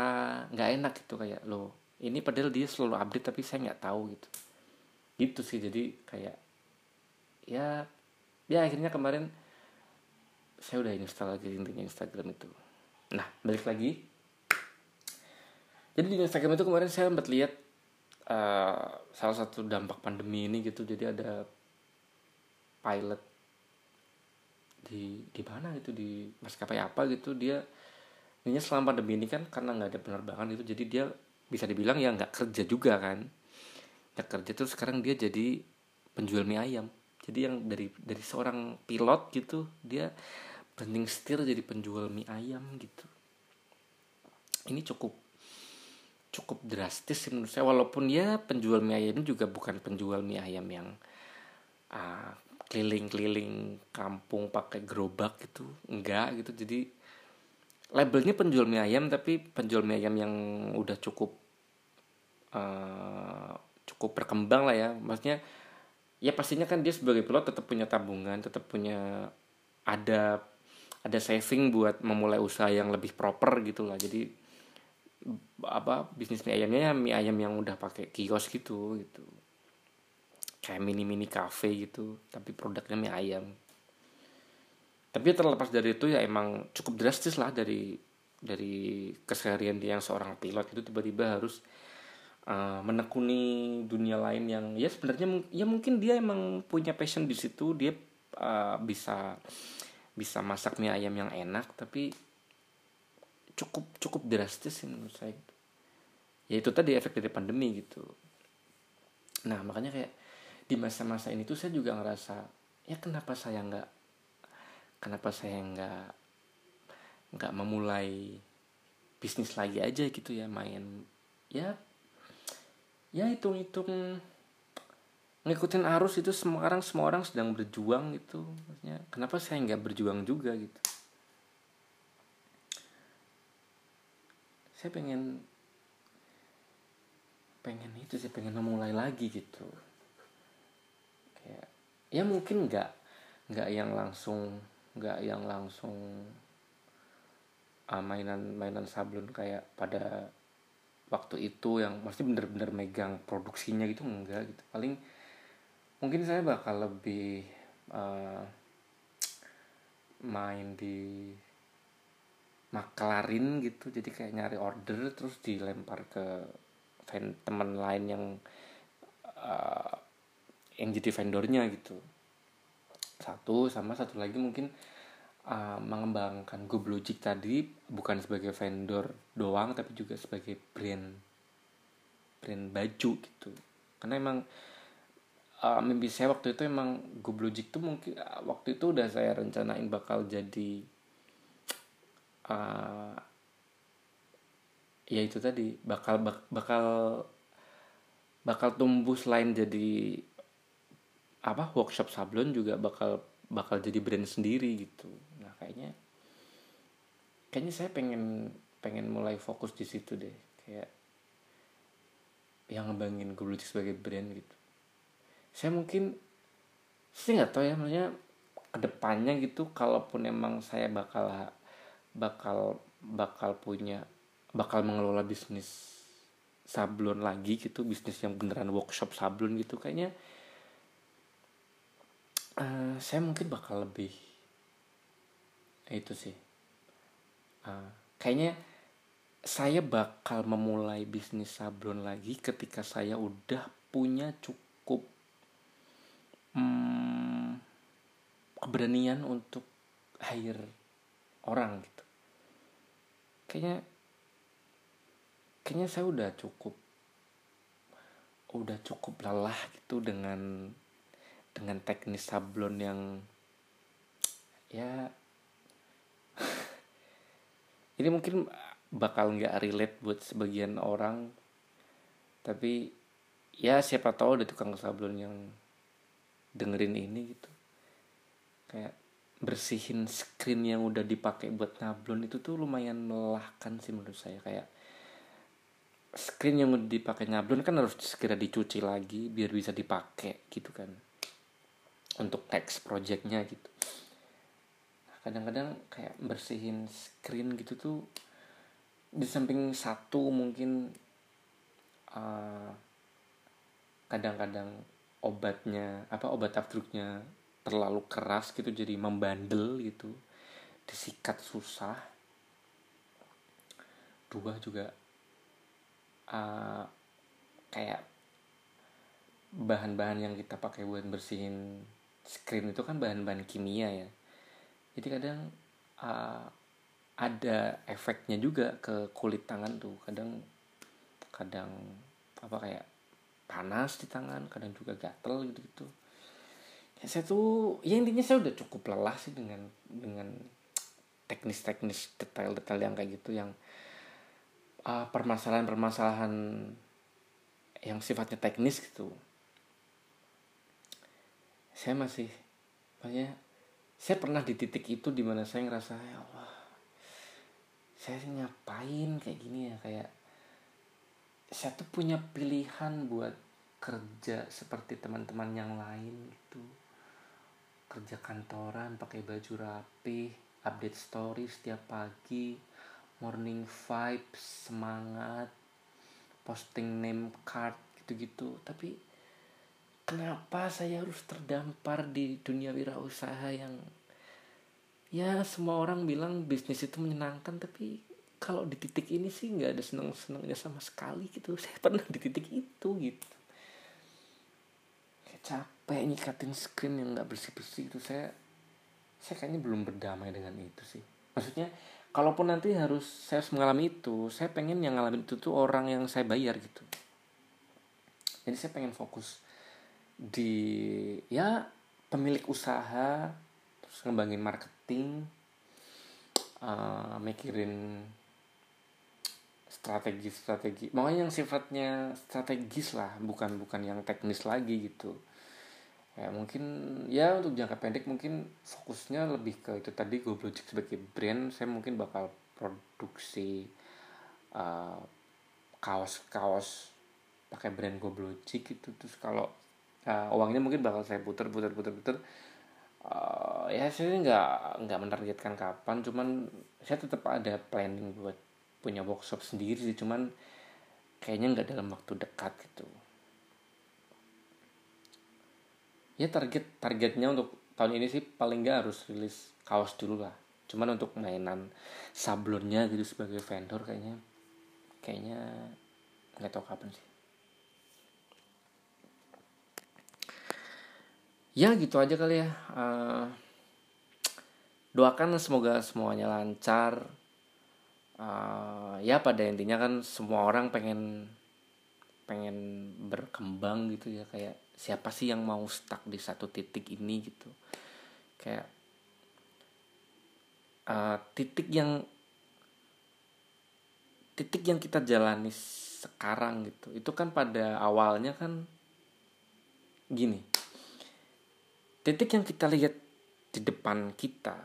nggak 0.51 0.69
enak 0.83 0.93
gitu. 1.07 1.15
Kayak 1.23 1.47
lo 1.47 1.79
ini 2.03 2.19
padahal 2.19 2.51
dia 2.51 2.67
selalu 2.67 2.99
update 2.99 3.31
tapi 3.31 3.41
saya 3.47 3.71
nggak 3.71 3.81
tahu 3.87 4.01
gitu. 4.19 4.29
Gitu 5.23 5.41
sih 5.47 5.59
jadi 5.63 5.83
kayak 6.03 6.37
ya 7.47 7.87
ya 8.51 8.59
akhirnya 8.67 8.91
kemarin 8.91 9.31
saya 10.59 10.83
udah 10.83 10.95
install 10.99 11.39
lagi 11.39 11.55
intinya 11.55 11.87
Instagram 11.87 12.35
itu. 12.35 12.51
Nah 13.15 13.27
balik 13.47 13.63
lagi 13.69 14.12
jadi 15.93 16.07
di 16.09 16.17
Instagram 16.25 16.57
itu 16.57 16.65
kemarin 16.65 16.89
saya 16.89 17.13
sempat 17.13 17.29
lihat 17.29 17.53
uh, 18.33 18.89
salah 19.13 19.37
satu 19.37 19.61
dampak 19.69 20.01
pandemi 20.01 20.49
ini 20.49 20.65
gitu. 20.65 20.89
Jadi 20.89 21.05
ada 21.05 21.45
pilot 22.83 23.21
di 24.83 25.23
di 25.31 25.43
mana 25.45 25.77
gitu 25.77 25.93
di 25.93 26.33
maskapai 26.41 26.81
apa 26.81 27.05
gitu. 27.13 27.37
Dia 27.37 27.61
ini 28.49 28.57
selama 28.57 28.97
pandemi 28.97 29.21
ini 29.21 29.29
kan 29.29 29.45
karena 29.53 29.77
nggak 29.77 29.91
ada 29.93 30.01
penerbangan 30.01 30.49
itu 30.57 30.65
jadi 30.65 30.85
dia 30.89 31.05
bisa 31.53 31.69
dibilang 31.69 32.01
ya 32.01 32.17
nggak 32.17 32.33
kerja 32.33 32.63
juga 32.65 32.97
kan. 32.97 33.29
Nggak 34.17 34.29
kerja 34.33 34.51
tuh 34.57 34.69
sekarang 34.73 35.05
dia 35.05 35.13
jadi 35.13 35.61
penjual 36.17 36.49
mie 36.49 36.57
ayam. 36.57 36.89
Jadi 37.23 37.39
yang 37.45 37.69
dari 37.69 37.93
dari 38.01 38.23
seorang 38.25 38.81
pilot 38.89 39.29
gitu 39.37 39.69
dia 39.85 40.09
branding 40.73 41.05
setir 41.05 41.45
jadi 41.45 41.61
penjual 41.61 42.09
mie 42.09 42.25
ayam 42.33 42.65
gitu. 42.81 43.05
Ini 44.73 44.81
cukup 44.89 45.22
cukup 46.33 46.65
drastis 46.65 47.29
sih 47.29 47.31
menurut 47.31 47.53
saya. 47.53 47.69
Walaupun 47.69 48.09
ya 48.09 48.41
penjual 48.41 48.81
mie 48.81 48.97
ayam 48.97 49.21
juga 49.23 49.45
bukan 49.45 49.79
penjual 49.79 50.25
mie 50.25 50.41
ayam 50.41 50.67
yang 50.67 50.89
keliling 52.73 53.05
keliling-keliling 53.13 53.53
kampung 53.93 54.49
pakai 54.49 54.81
gerobak 54.83 55.37
gitu. 55.45 55.69
Enggak 55.93 56.41
gitu. 56.41 56.65
Jadi 56.65 56.89
labelnya 57.93 58.33
penjual 58.33 58.65
mie 58.65 58.81
ayam 58.81 59.13
tapi 59.13 59.37
penjual 59.37 59.85
mie 59.85 60.01
ayam 60.01 60.17
yang 60.17 60.33
udah 60.73 60.97
cukup 60.97 61.37
uh, 62.57 63.53
cukup 63.85 64.17
berkembang 64.17 64.65
lah 64.65 64.73
ya. 64.73 64.89
Maksudnya 64.97 65.45
ya 66.25 66.33
pastinya 66.33 66.65
kan 66.65 66.81
dia 66.81 66.97
sebagai 66.97 67.21
pilot 67.29 67.53
tetap 67.53 67.69
punya 67.69 67.85
tabungan 67.85 68.41
tetap 68.41 68.65
punya 68.71 69.29
ada 69.85 70.41
ada 71.03 71.19
saving 71.19 71.75
buat 71.75 71.99
memulai 72.01 72.39
usaha 72.39 72.71
yang 72.73 72.89
lebih 72.89 73.13
proper 73.13 73.61
gitu 73.67 73.85
lah. 73.85 74.01
Jadi 74.01 74.42
apa 75.63 76.11
bisnis 76.19 76.43
mie 76.43 76.59
ayamnya 76.59 76.91
ya 76.91 76.93
mie 76.93 77.15
ayam 77.15 77.37
yang 77.39 77.55
udah 77.59 77.79
pakai 77.79 78.11
kios 78.11 78.51
gitu 78.51 78.99
gitu. 78.99 79.23
Kayak 80.63 80.83
mini 80.83 81.03
mini 81.03 81.27
cafe 81.27 81.87
gitu 81.89 82.27
tapi 82.31 82.55
produknya 82.55 82.97
mie 82.99 83.13
ayam. 83.13 83.45
Tapi 85.13 85.27
terlepas 85.37 85.69
dari 85.69 85.93
itu 85.93 86.09
ya 86.09 86.25
emang 86.25 86.73
cukup 86.73 86.95
drastis 86.97 87.37
lah 87.37 87.53
dari 87.53 87.95
dari 88.43 89.15
keseharian 89.23 89.79
dia 89.79 89.95
yang 89.95 90.03
seorang 90.03 90.35
pilot 90.35 90.75
itu 90.75 90.83
tiba-tiba 90.83 91.39
harus 91.39 91.63
uh, 92.51 92.83
menekuni 92.83 93.85
dunia 93.87 94.19
lain 94.19 94.45
yang 94.51 94.67
ya 94.75 94.91
sebenarnya 94.91 95.47
ya 95.55 95.63
mungkin 95.63 96.03
dia 96.03 96.19
emang 96.19 96.67
punya 96.67 96.91
passion 96.99 97.31
di 97.31 97.39
situ 97.39 97.71
dia 97.79 97.95
uh, 98.39 98.83
bisa 98.83 99.39
bisa 100.13 100.43
masak 100.43 100.83
mie 100.83 100.91
ayam 100.91 101.15
yang 101.15 101.31
enak 101.31 101.71
tapi 101.79 102.11
cukup 103.57 103.85
cukup 104.01 104.23
drastis 104.29 104.83
sih 104.83 104.89
menurut 104.89 105.15
saya. 105.15 105.37
Ya 106.49 106.61
itu 106.61 106.71
tadi 106.73 106.97
efek 106.97 107.17
dari 107.17 107.33
pandemi 107.33 107.81
gitu. 107.81 108.05
Nah 109.49 109.61
makanya 109.65 109.93
kayak 109.93 110.13
di 110.69 110.77
masa-masa 110.79 111.29
ini 111.33 111.45
tuh 111.45 111.57
saya 111.59 111.73
juga 111.73 111.97
ngerasa 111.97 112.37
ya 112.89 112.97
kenapa 112.99 113.37
saya 113.37 113.61
nggak 113.63 113.89
kenapa 115.03 115.29
saya 115.31 115.59
nggak 115.61 116.05
nggak 117.37 117.53
memulai 117.57 118.37
bisnis 119.23 119.55
lagi 119.55 119.81
aja 119.81 120.05
gitu 120.09 120.31
ya 120.33 120.49
main. 120.49 121.05
Ya 121.53 121.77
ya 123.13 123.29
hitung-hitung 123.29 124.19
ngikutin 125.43 125.85
arus 125.99 126.23
itu 126.23 126.31
semua 126.31 126.65
orang 126.65 126.81
semua 126.81 127.11
orang 127.13 127.23
sedang 127.27 127.53
berjuang 127.53 128.17
gitu. 128.17 128.45
Maksudnya 128.69 128.97
kenapa 129.13 129.37
saya 129.37 129.61
nggak 129.61 129.83
berjuang 129.83 130.25
juga 130.25 130.57
gitu 130.57 130.83
saya 134.83 134.91
pengen 134.91 135.39
pengen 137.63 137.95
itu 138.03 138.19
sih 138.19 138.35
pengen 138.35 138.59
memulai 138.59 138.91
lagi 138.91 139.31
gitu. 139.31 139.63
Kayak 141.39 141.71
ya 142.11 142.27
mungkin 142.27 142.67
nggak 142.67 142.91
nggak 143.55 143.69
yang 143.71 143.95
langsung 143.95 144.59
nggak 144.99 145.23
yang 145.23 145.47
langsung 145.47 146.27
uh, 147.95 148.03
mainan 148.03 148.59
mainan 148.59 148.83
sablon 148.91 149.31
kayak 149.31 149.63
pada 149.79 150.35
waktu 151.15 151.47
itu 151.47 151.79
yang 151.79 152.03
masih 152.03 152.27
bener-bener 152.27 152.75
megang 152.75 153.23
produksinya 153.23 153.87
gitu 153.87 154.03
enggak 154.03 154.51
gitu. 154.51 154.63
Paling 154.75 154.99
mungkin 156.03 156.27
saya 156.27 156.43
bakal 156.43 156.91
lebih 156.91 157.47
uh, 157.95 158.43
main 160.27 160.75
di 160.75 161.31
maklarin 162.73 163.61
gitu 163.61 163.93
jadi 163.93 164.09
kayak 164.09 164.33
nyari 164.33 164.57
order 164.57 165.13
terus 165.13 165.37
dilempar 165.45 166.09
ke 166.09 166.25
teman 167.45 167.77
lain 167.77 168.05
yang 168.09 168.25
uh, 169.37 169.95
yang 170.81 170.91
jadi 170.97 171.13
vendornya 171.13 171.69
gitu. 171.69 172.01
Satu 173.21 173.69
sama 173.69 173.93
satu 173.93 174.17
lagi 174.17 174.41
mungkin 174.41 174.73
uh, 175.47 175.79
mengembangkan 175.79 176.65
Goblogic 176.65 177.21
tadi 177.21 177.61
bukan 177.93 178.25
sebagai 178.25 178.57
vendor 178.57 179.13
doang 179.37 179.77
tapi 179.77 179.93
juga 179.93 180.17
sebagai 180.17 180.57
brand 180.73 181.13
brand 182.41 182.65
baju 182.73 183.11
gitu. 183.21 183.51
Karena 184.01 184.15
emang 184.17 184.39
uh, 185.63 185.81
mimpi 185.85 186.09
saya 186.09 186.33
waktu 186.33 186.57
itu 186.57 186.65
emang 186.65 187.21
Goblogic 187.21 187.69
tuh 187.69 187.85
mungkin 187.85 188.17
uh, 188.17 188.41
waktu 188.49 188.81
itu 188.81 188.97
udah 188.97 189.07
saya 189.13 189.37
rencanain 189.37 189.87
bakal 189.93 190.25
jadi 190.25 190.83
uh, 192.49 193.15
ya 195.07 195.21
itu 195.21 195.39
tadi 195.39 195.77
bakal 195.85 196.23
bak, 196.25 196.49
bakal 196.49 196.85
bakal 198.43 198.75
tumbuh 198.75 199.15
selain 199.15 199.55
jadi 199.55 200.19
apa 201.43 201.75
workshop 201.75 202.11
sablon 202.11 202.55
juga 202.55 202.79
bakal 202.79 203.23
bakal 203.51 203.79
jadi 203.79 203.99
brand 204.01 204.27
sendiri 204.27 204.89
gitu. 204.89 205.11
Nah 205.43 205.53
kayaknya 205.61 205.93
kayaknya 207.53 207.73
saya 207.75 207.91
pengen 207.93 208.55
pengen 208.83 209.13
mulai 209.13 209.37
fokus 209.37 209.77
di 209.77 209.85
situ 209.85 210.17
deh. 210.17 210.35
Kayak 210.63 210.89
yang 212.73 212.89
ngebangin 212.89 213.37
Goblok 213.37 213.61
sebagai 213.61 213.93
brand 213.93 214.33
gitu. 214.33 214.57
Saya 215.53 215.71
mungkin 215.75 216.17
saya 217.13 217.45
nggak 217.45 217.53
tahu 217.53 217.65
ya 217.69 217.75
maksudnya 217.77 218.07
ke 218.73 218.79
depannya 218.81 219.37
gitu 219.45 219.69
kalaupun 219.77 220.25
emang 220.25 220.65
saya 220.65 220.89
bakal 220.89 221.29
bakal 222.13 222.81
bakal 223.03 223.59
punya 223.59 224.05
bakal 224.53 224.85
mengelola 224.85 225.25
bisnis 225.25 225.99
sablon 226.63 227.25
lagi 227.25 227.59
gitu 227.59 227.83
bisnis 227.83 228.23
yang 228.23 228.39
beneran 228.39 228.71
workshop 228.71 229.17
sablon 229.17 229.59
gitu. 229.59 229.81
Kayaknya 229.81 230.15
uh, 232.61 232.97
saya 233.03 233.21
mungkin 233.25 233.49
bakal 233.49 233.85
lebih 233.89 234.13
itu 235.93 236.13
sih. 236.17 236.37
Uh, 237.67 237.91
kayaknya 238.17 238.57
saya 239.43 239.83
bakal 239.83 240.47
memulai 240.47 241.03
bisnis 241.03 241.59
sablon 241.59 242.07
lagi 242.07 242.39
ketika 242.39 242.87
saya 242.87 243.19
udah 243.19 243.67
punya 243.91 244.31
cukup 244.39 245.03
hmm, 246.55 247.59
keberanian 248.63 249.27
untuk 249.27 249.67
hire 250.23 250.63
orang 251.51 251.83
gitu 251.83 252.02
kayaknya 253.53 253.85
kayaknya 255.61 255.89
saya 255.93 256.09
udah 256.09 256.29
cukup 256.41 256.73
udah 258.53 258.81
cukup 258.85 259.21
lelah 259.21 259.57
gitu 259.77 260.01
dengan 260.01 260.73
dengan 261.53 261.77
teknis 261.85 262.25
sablon 262.25 262.77
yang 262.81 263.01
ya 264.73 265.13
ini 268.01 268.09
mungkin 268.09 268.49
bakal 268.89 269.37
nggak 269.37 269.61
relate 269.61 269.97
buat 270.01 270.21
sebagian 270.25 270.81
orang 270.81 271.33
tapi 272.43 272.93
ya 273.55 273.79
siapa 273.85 274.11
tahu 274.17 274.41
ada 274.41 274.45
tukang 274.49 274.75
sablon 274.75 275.17
yang 275.21 275.35
dengerin 276.57 276.97
ini 276.97 277.37
gitu. 277.37 277.51
Kayak 278.69 278.95
bersihin 279.43 280.07
screen 280.07 280.63
yang 280.63 280.87
udah 280.87 281.03
dipakai 281.03 281.51
buat 281.51 281.83
nablon 281.83 282.31
itu 282.31 282.39
tuh 282.39 282.55
lumayan 282.55 283.03
melelahkan 283.03 283.83
sih 283.83 283.91
menurut 283.91 284.15
saya. 284.15 284.39
Kayak 284.39 284.71
screen 286.15 286.63
yang 286.63 286.71
udah 286.71 286.87
dipakai 286.87 287.27
nyablon 287.27 287.67
kan 287.67 287.75
harus 287.75 287.99
segera 287.99 288.39
dicuci 288.39 288.79
lagi 288.79 289.27
biar 289.27 289.51
bisa 289.51 289.75
dipakai 289.75 290.47
gitu 290.47 290.71
kan. 290.71 290.95
Untuk 292.23 292.47
next 292.55 292.87
projectnya 292.87 293.43
gitu. 293.43 293.67
Kadang-kadang 295.27 295.91
kayak 295.91 296.15
bersihin 296.23 296.87
screen 296.87 297.59
gitu 297.59 297.75
tuh 297.75 297.99
di 299.11 299.27
samping 299.27 299.75
satu 299.75 300.31
mungkin 300.31 300.95
kadang 302.07 302.79
kadang-kadang 304.07 304.69
obatnya 305.25 306.05
apa 306.13 306.29
obat 306.29 306.53
aftruknya 306.53 307.25
terlalu 307.63 308.03
keras 308.11 308.51
gitu 308.51 308.75
jadi 308.75 308.99
membandel 308.99 309.79
gitu 309.79 310.11
disikat 310.87 311.39
susah 311.39 311.95
dua 314.27 314.57
juga 314.59 314.89
uh, 316.33 316.85
kayak 317.69 318.03
bahan-bahan 319.53 320.25
yang 320.25 320.35
kita 320.35 320.57
pakai 320.57 320.89
buat 320.89 321.05
bersihin 321.05 321.85
screen 322.25 322.73
itu 322.73 322.81
kan 322.81 322.97
bahan-bahan 322.97 323.45
kimia 323.45 323.93
ya. 323.93 324.09
Jadi 324.97 325.09
kadang 325.13 325.53
uh, 326.01 326.49
ada 327.21 327.85
efeknya 327.85 328.41
juga 328.41 328.81
ke 328.81 329.13
kulit 329.13 329.45
tangan 329.45 329.77
tuh. 329.77 330.01
Kadang 330.09 330.41
kadang 331.29 331.69
apa 332.41 332.57
kayak 332.57 332.85
panas 333.45 334.01
di 334.01 334.09
tangan 334.09 334.49
kadang 334.49 334.73
juga 334.73 334.97
gatel 334.97 335.53
gitu 335.53 335.61
gitu 335.61 335.87
ya 337.03 337.07
saya 337.11 337.27
tuh 337.27 337.83
ya 337.83 337.99
intinya 337.99 338.23
saya 338.23 338.39
udah 338.39 338.55
cukup 338.55 338.95
lelah 338.95 339.19
sih 339.19 339.35
dengan 339.35 339.67
dengan 339.91 340.31
teknis-teknis 341.27 342.15
detail-detail 342.15 342.79
yang 342.79 342.95
kayak 342.95 343.11
gitu 343.19 343.35
yang 343.35 343.51
uh, 344.87 345.11
permasalahan-permasalahan 345.11 346.35
yang 347.83 347.99
sifatnya 347.99 348.39
teknis 348.39 348.79
gitu. 348.79 349.11
Saya 351.75 351.99
masih 351.99 352.31
banyak 353.03 353.35
saya 353.99 354.17
pernah 354.23 354.47
di 354.47 354.55
titik 354.55 354.87
itu 354.87 355.11
di 355.11 355.27
mana 355.27 355.43
saya 355.43 355.67
ngerasa 355.67 355.99
ya 355.99 356.23
Allah 356.23 356.51
saya 358.03 358.19
ngapain 358.19 359.19
kayak 359.23 359.39
gini 359.39 359.71
ya? 359.71 359.77
Kayak 359.79 360.11
saya 361.51 361.71
tuh 361.79 361.87
punya 361.87 362.19
pilihan 362.19 363.07
buat 363.07 363.35
kerja 363.79 364.47
seperti 364.51 364.99
teman-teman 364.99 365.55
yang 365.55 365.75
lain 365.79 366.31
gitu 366.31 366.63
kerja 367.93 368.17
kantoran 368.25 368.97
pakai 368.97 369.21
baju 369.21 369.53
rapi 369.61 370.33
update 370.65 370.97
story 370.97 371.45
setiap 371.45 371.85
pagi 371.93 372.57
morning 373.21 373.69
vibes 373.69 374.73
semangat 374.73 375.53
posting 376.41 377.05
name 377.05 377.37
card 377.45 377.77
gitu-gitu. 378.01 378.57
Tapi 378.65 378.97
kenapa 380.09 380.73
saya 380.73 381.05
harus 381.05 381.21
terdampar 381.29 382.09
di 382.09 382.41
dunia 382.41 382.73
wirausaha 382.73 383.53
yang 383.53 383.77
ya 385.13 385.45
semua 385.45 385.77
orang 385.77 386.09
bilang 386.09 386.49
bisnis 386.49 386.89
itu 386.89 386.97
menyenangkan 386.97 387.61
tapi 387.61 388.01
kalau 388.41 388.65
di 388.65 388.75
titik 388.81 389.13
ini 389.13 389.29
sih 389.29 389.53
nggak 389.53 389.77
ada 389.77 389.85
senang 389.85 390.17
senangnya 390.17 390.57
sama 390.57 390.81
sekali 390.81 391.29
gitu. 391.29 391.53
Saya 391.61 391.77
pernah 391.77 392.03
di 392.09 392.17
titik 392.17 392.49
itu 392.49 392.89
gitu 392.97 393.29
kayak 395.93 396.09
nyikatin 396.09 396.53
screen 396.57 397.05
yang 397.05 397.13
nggak 397.13 397.29
bersih 397.29 397.53
bersih 397.53 397.85
itu 397.87 398.01
saya 398.01 398.33
saya 399.23 399.39
kayaknya 399.39 399.61
belum 399.61 399.87
berdamai 399.87 400.33
dengan 400.33 400.57
itu 400.59 400.83
sih. 400.83 401.03
Maksudnya 401.37 401.69
kalaupun 402.11 402.49
nanti 402.49 402.73
harus 402.75 403.05
saya 403.05 403.45
harus 403.45 403.53
mengalami 403.53 403.93
itu 403.93 404.33
saya 404.33 404.49
pengen 404.49 404.81
yang 404.81 404.97
ngalamin 404.97 405.23
itu 405.23 405.37
tuh 405.37 405.53
orang 405.55 405.93
yang 405.93 406.09
saya 406.09 406.25
bayar 406.25 406.57
gitu. 406.59 406.83
Jadi 408.43 408.57
saya 408.59 408.75
pengen 408.75 408.97
fokus 408.97 409.39
di 410.17 411.15
ya 411.31 411.63
pemilik 412.11 412.43
usaha 412.49 413.31
terus 413.85 413.99
ngembangin 414.03 414.43
marketing 414.43 415.29
uh, 416.65 417.21
mikirin 417.23 418.03
strategi-strategi. 419.71 420.91
Makanya 420.97 421.29
yang 421.29 421.33
sifatnya 421.33 421.89
strategis 422.17 422.99
lah 422.99 423.15
bukan 423.23 423.61
bukan 423.61 423.87
yang 423.87 424.01
teknis 424.03 424.43
lagi 424.43 424.91
gitu 424.91 425.15
ya 426.13 426.29
mungkin 426.29 426.63
ya 427.09 427.41
untuk 427.41 427.57
jangka 427.57 427.81
pendek 427.81 428.05
mungkin 428.05 428.45
fokusnya 428.69 429.33
lebih 429.33 429.65
ke 429.65 429.81
itu 429.81 429.91
tadi 429.97 430.21
Goblogic 430.21 430.69
sebagai 430.69 431.01
brand 431.01 431.49
saya 431.49 431.73
mungkin 431.73 431.97
bakal 431.97 432.29
produksi 432.53 433.65
uh, 434.53 435.01
kaos-kaos 435.81 436.93
pakai 437.49 437.73
brand 437.73 437.97
Goblogic 437.97 438.77
itu 438.77 438.89
terus 438.93 439.17
kalau 439.17 439.49
uh, 440.05 440.29
uangnya 440.37 440.61
mungkin 440.61 440.85
bakal 440.85 441.01
saya 441.01 441.21
putar 441.25 441.49
putar 441.49 441.73
putar 441.73 441.93
putar. 441.97 442.17
Uh, 443.03 443.67
ya 443.67 443.91
saya 443.91 444.15
nggak 444.15 444.87
nggak 444.87 444.99
menargetkan 445.03 445.59
kapan 445.59 446.07
cuman 446.07 446.47
saya 446.79 447.03
tetap 447.03 447.27
ada 447.27 447.59
planning 447.59 448.15
buat 448.15 448.39
punya 448.79 449.03
workshop 449.03 449.43
sendiri 449.43 449.75
sih 449.75 449.99
cuman 449.99 450.31
kayaknya 451.19 451.51
nggak 451.51 451.67
dalam 451.75 451.91
waktu 451.91 452.15
dekat 452.15 452.55
gitu 452.63 452.87
ya 456.21 456.29
target 456.29 456.81
targetnya 456.83 457.33
untuk 457.33 457.73
tahun 457.77 457.99
ini 457.99 458.07
sih 458.09 458.23
paling 458.23 458.63
nggak 458.63 458.85
harus 458.85 459.09
rilis 459.09 459.53
kaos 459.65 459.97
dulu 459.97 460.23
lah. 460.23 460.35
Cuman 460.69 460.97
untuk 460.97 461.13
mainan 461.21 461.69
sablonnya 462.13 462.89
gitu 462.89 463.05
sebagai 463.05 463.41
vendor 463.41 463.85
kayaknya 463.85 464.17
kayaknya 465.05 465.41
nggak 466.39 466.53
tahu 466.53 466.65
kapan 466.65 466.91
sih. 466.93 467.07
Ya 471.53 471.77
gitu 471.77 472.01
aja 472.01 472.17
kali 472.17 472.41
ya. 472.41 472.49
Uh, 472.73 473.29
doakan 474.97 475.37
semoga 475.37 475.85
semuanya 475.85 476.29
lancar. 476.29 477.05
Uh, 478.17 478.97
ya 479.03 479.21
pada 479.21 479.45
intinya 479.45 479.77
kan 479.77 480.01
semua 480.01 480.47
orang 480.49 480.73
pengen 480.73 481.29
pengen 482.25 482.57
berkembang 483.11 483.93
gitu 483.93 484.09
ya 484.09 484.25
kayak 484.33 484.57
siapa 484.83 485.15
sih 485.15 485.31
yang 485.31 485.47
mau 485.47 485.63
stuck 485.71 486.03
di 486.03 486.19
satu 486.19 486.51
titik 486.51 486.91
ini 486.91 487.23
gitu. 487.23 487.47
Kayak 488.35 488.67
uh, 490.91 491.23
titik 491.39 491.71
yang 491.71 492.03
titik 494.35 494.67
yang 494.67 494.83
kita 494.83 494.99
jalani 495.07 495.55
sekarang 496.03 496.67
gitu. 496.67 496.91
Itu 496.99 497.15
kan 497.15 497.31
pada 497.31 497.79
awalnya 497.79 498.35
kan 498.35 498.67
gini. 500.11 500.43
Titik 502.03 502.35
yang 502.35 502.43
kita 502.43 502.67
lihat 502.67 502.99
di 503.55 503.61
depan 503.63 504.11
kita 504.19 504.59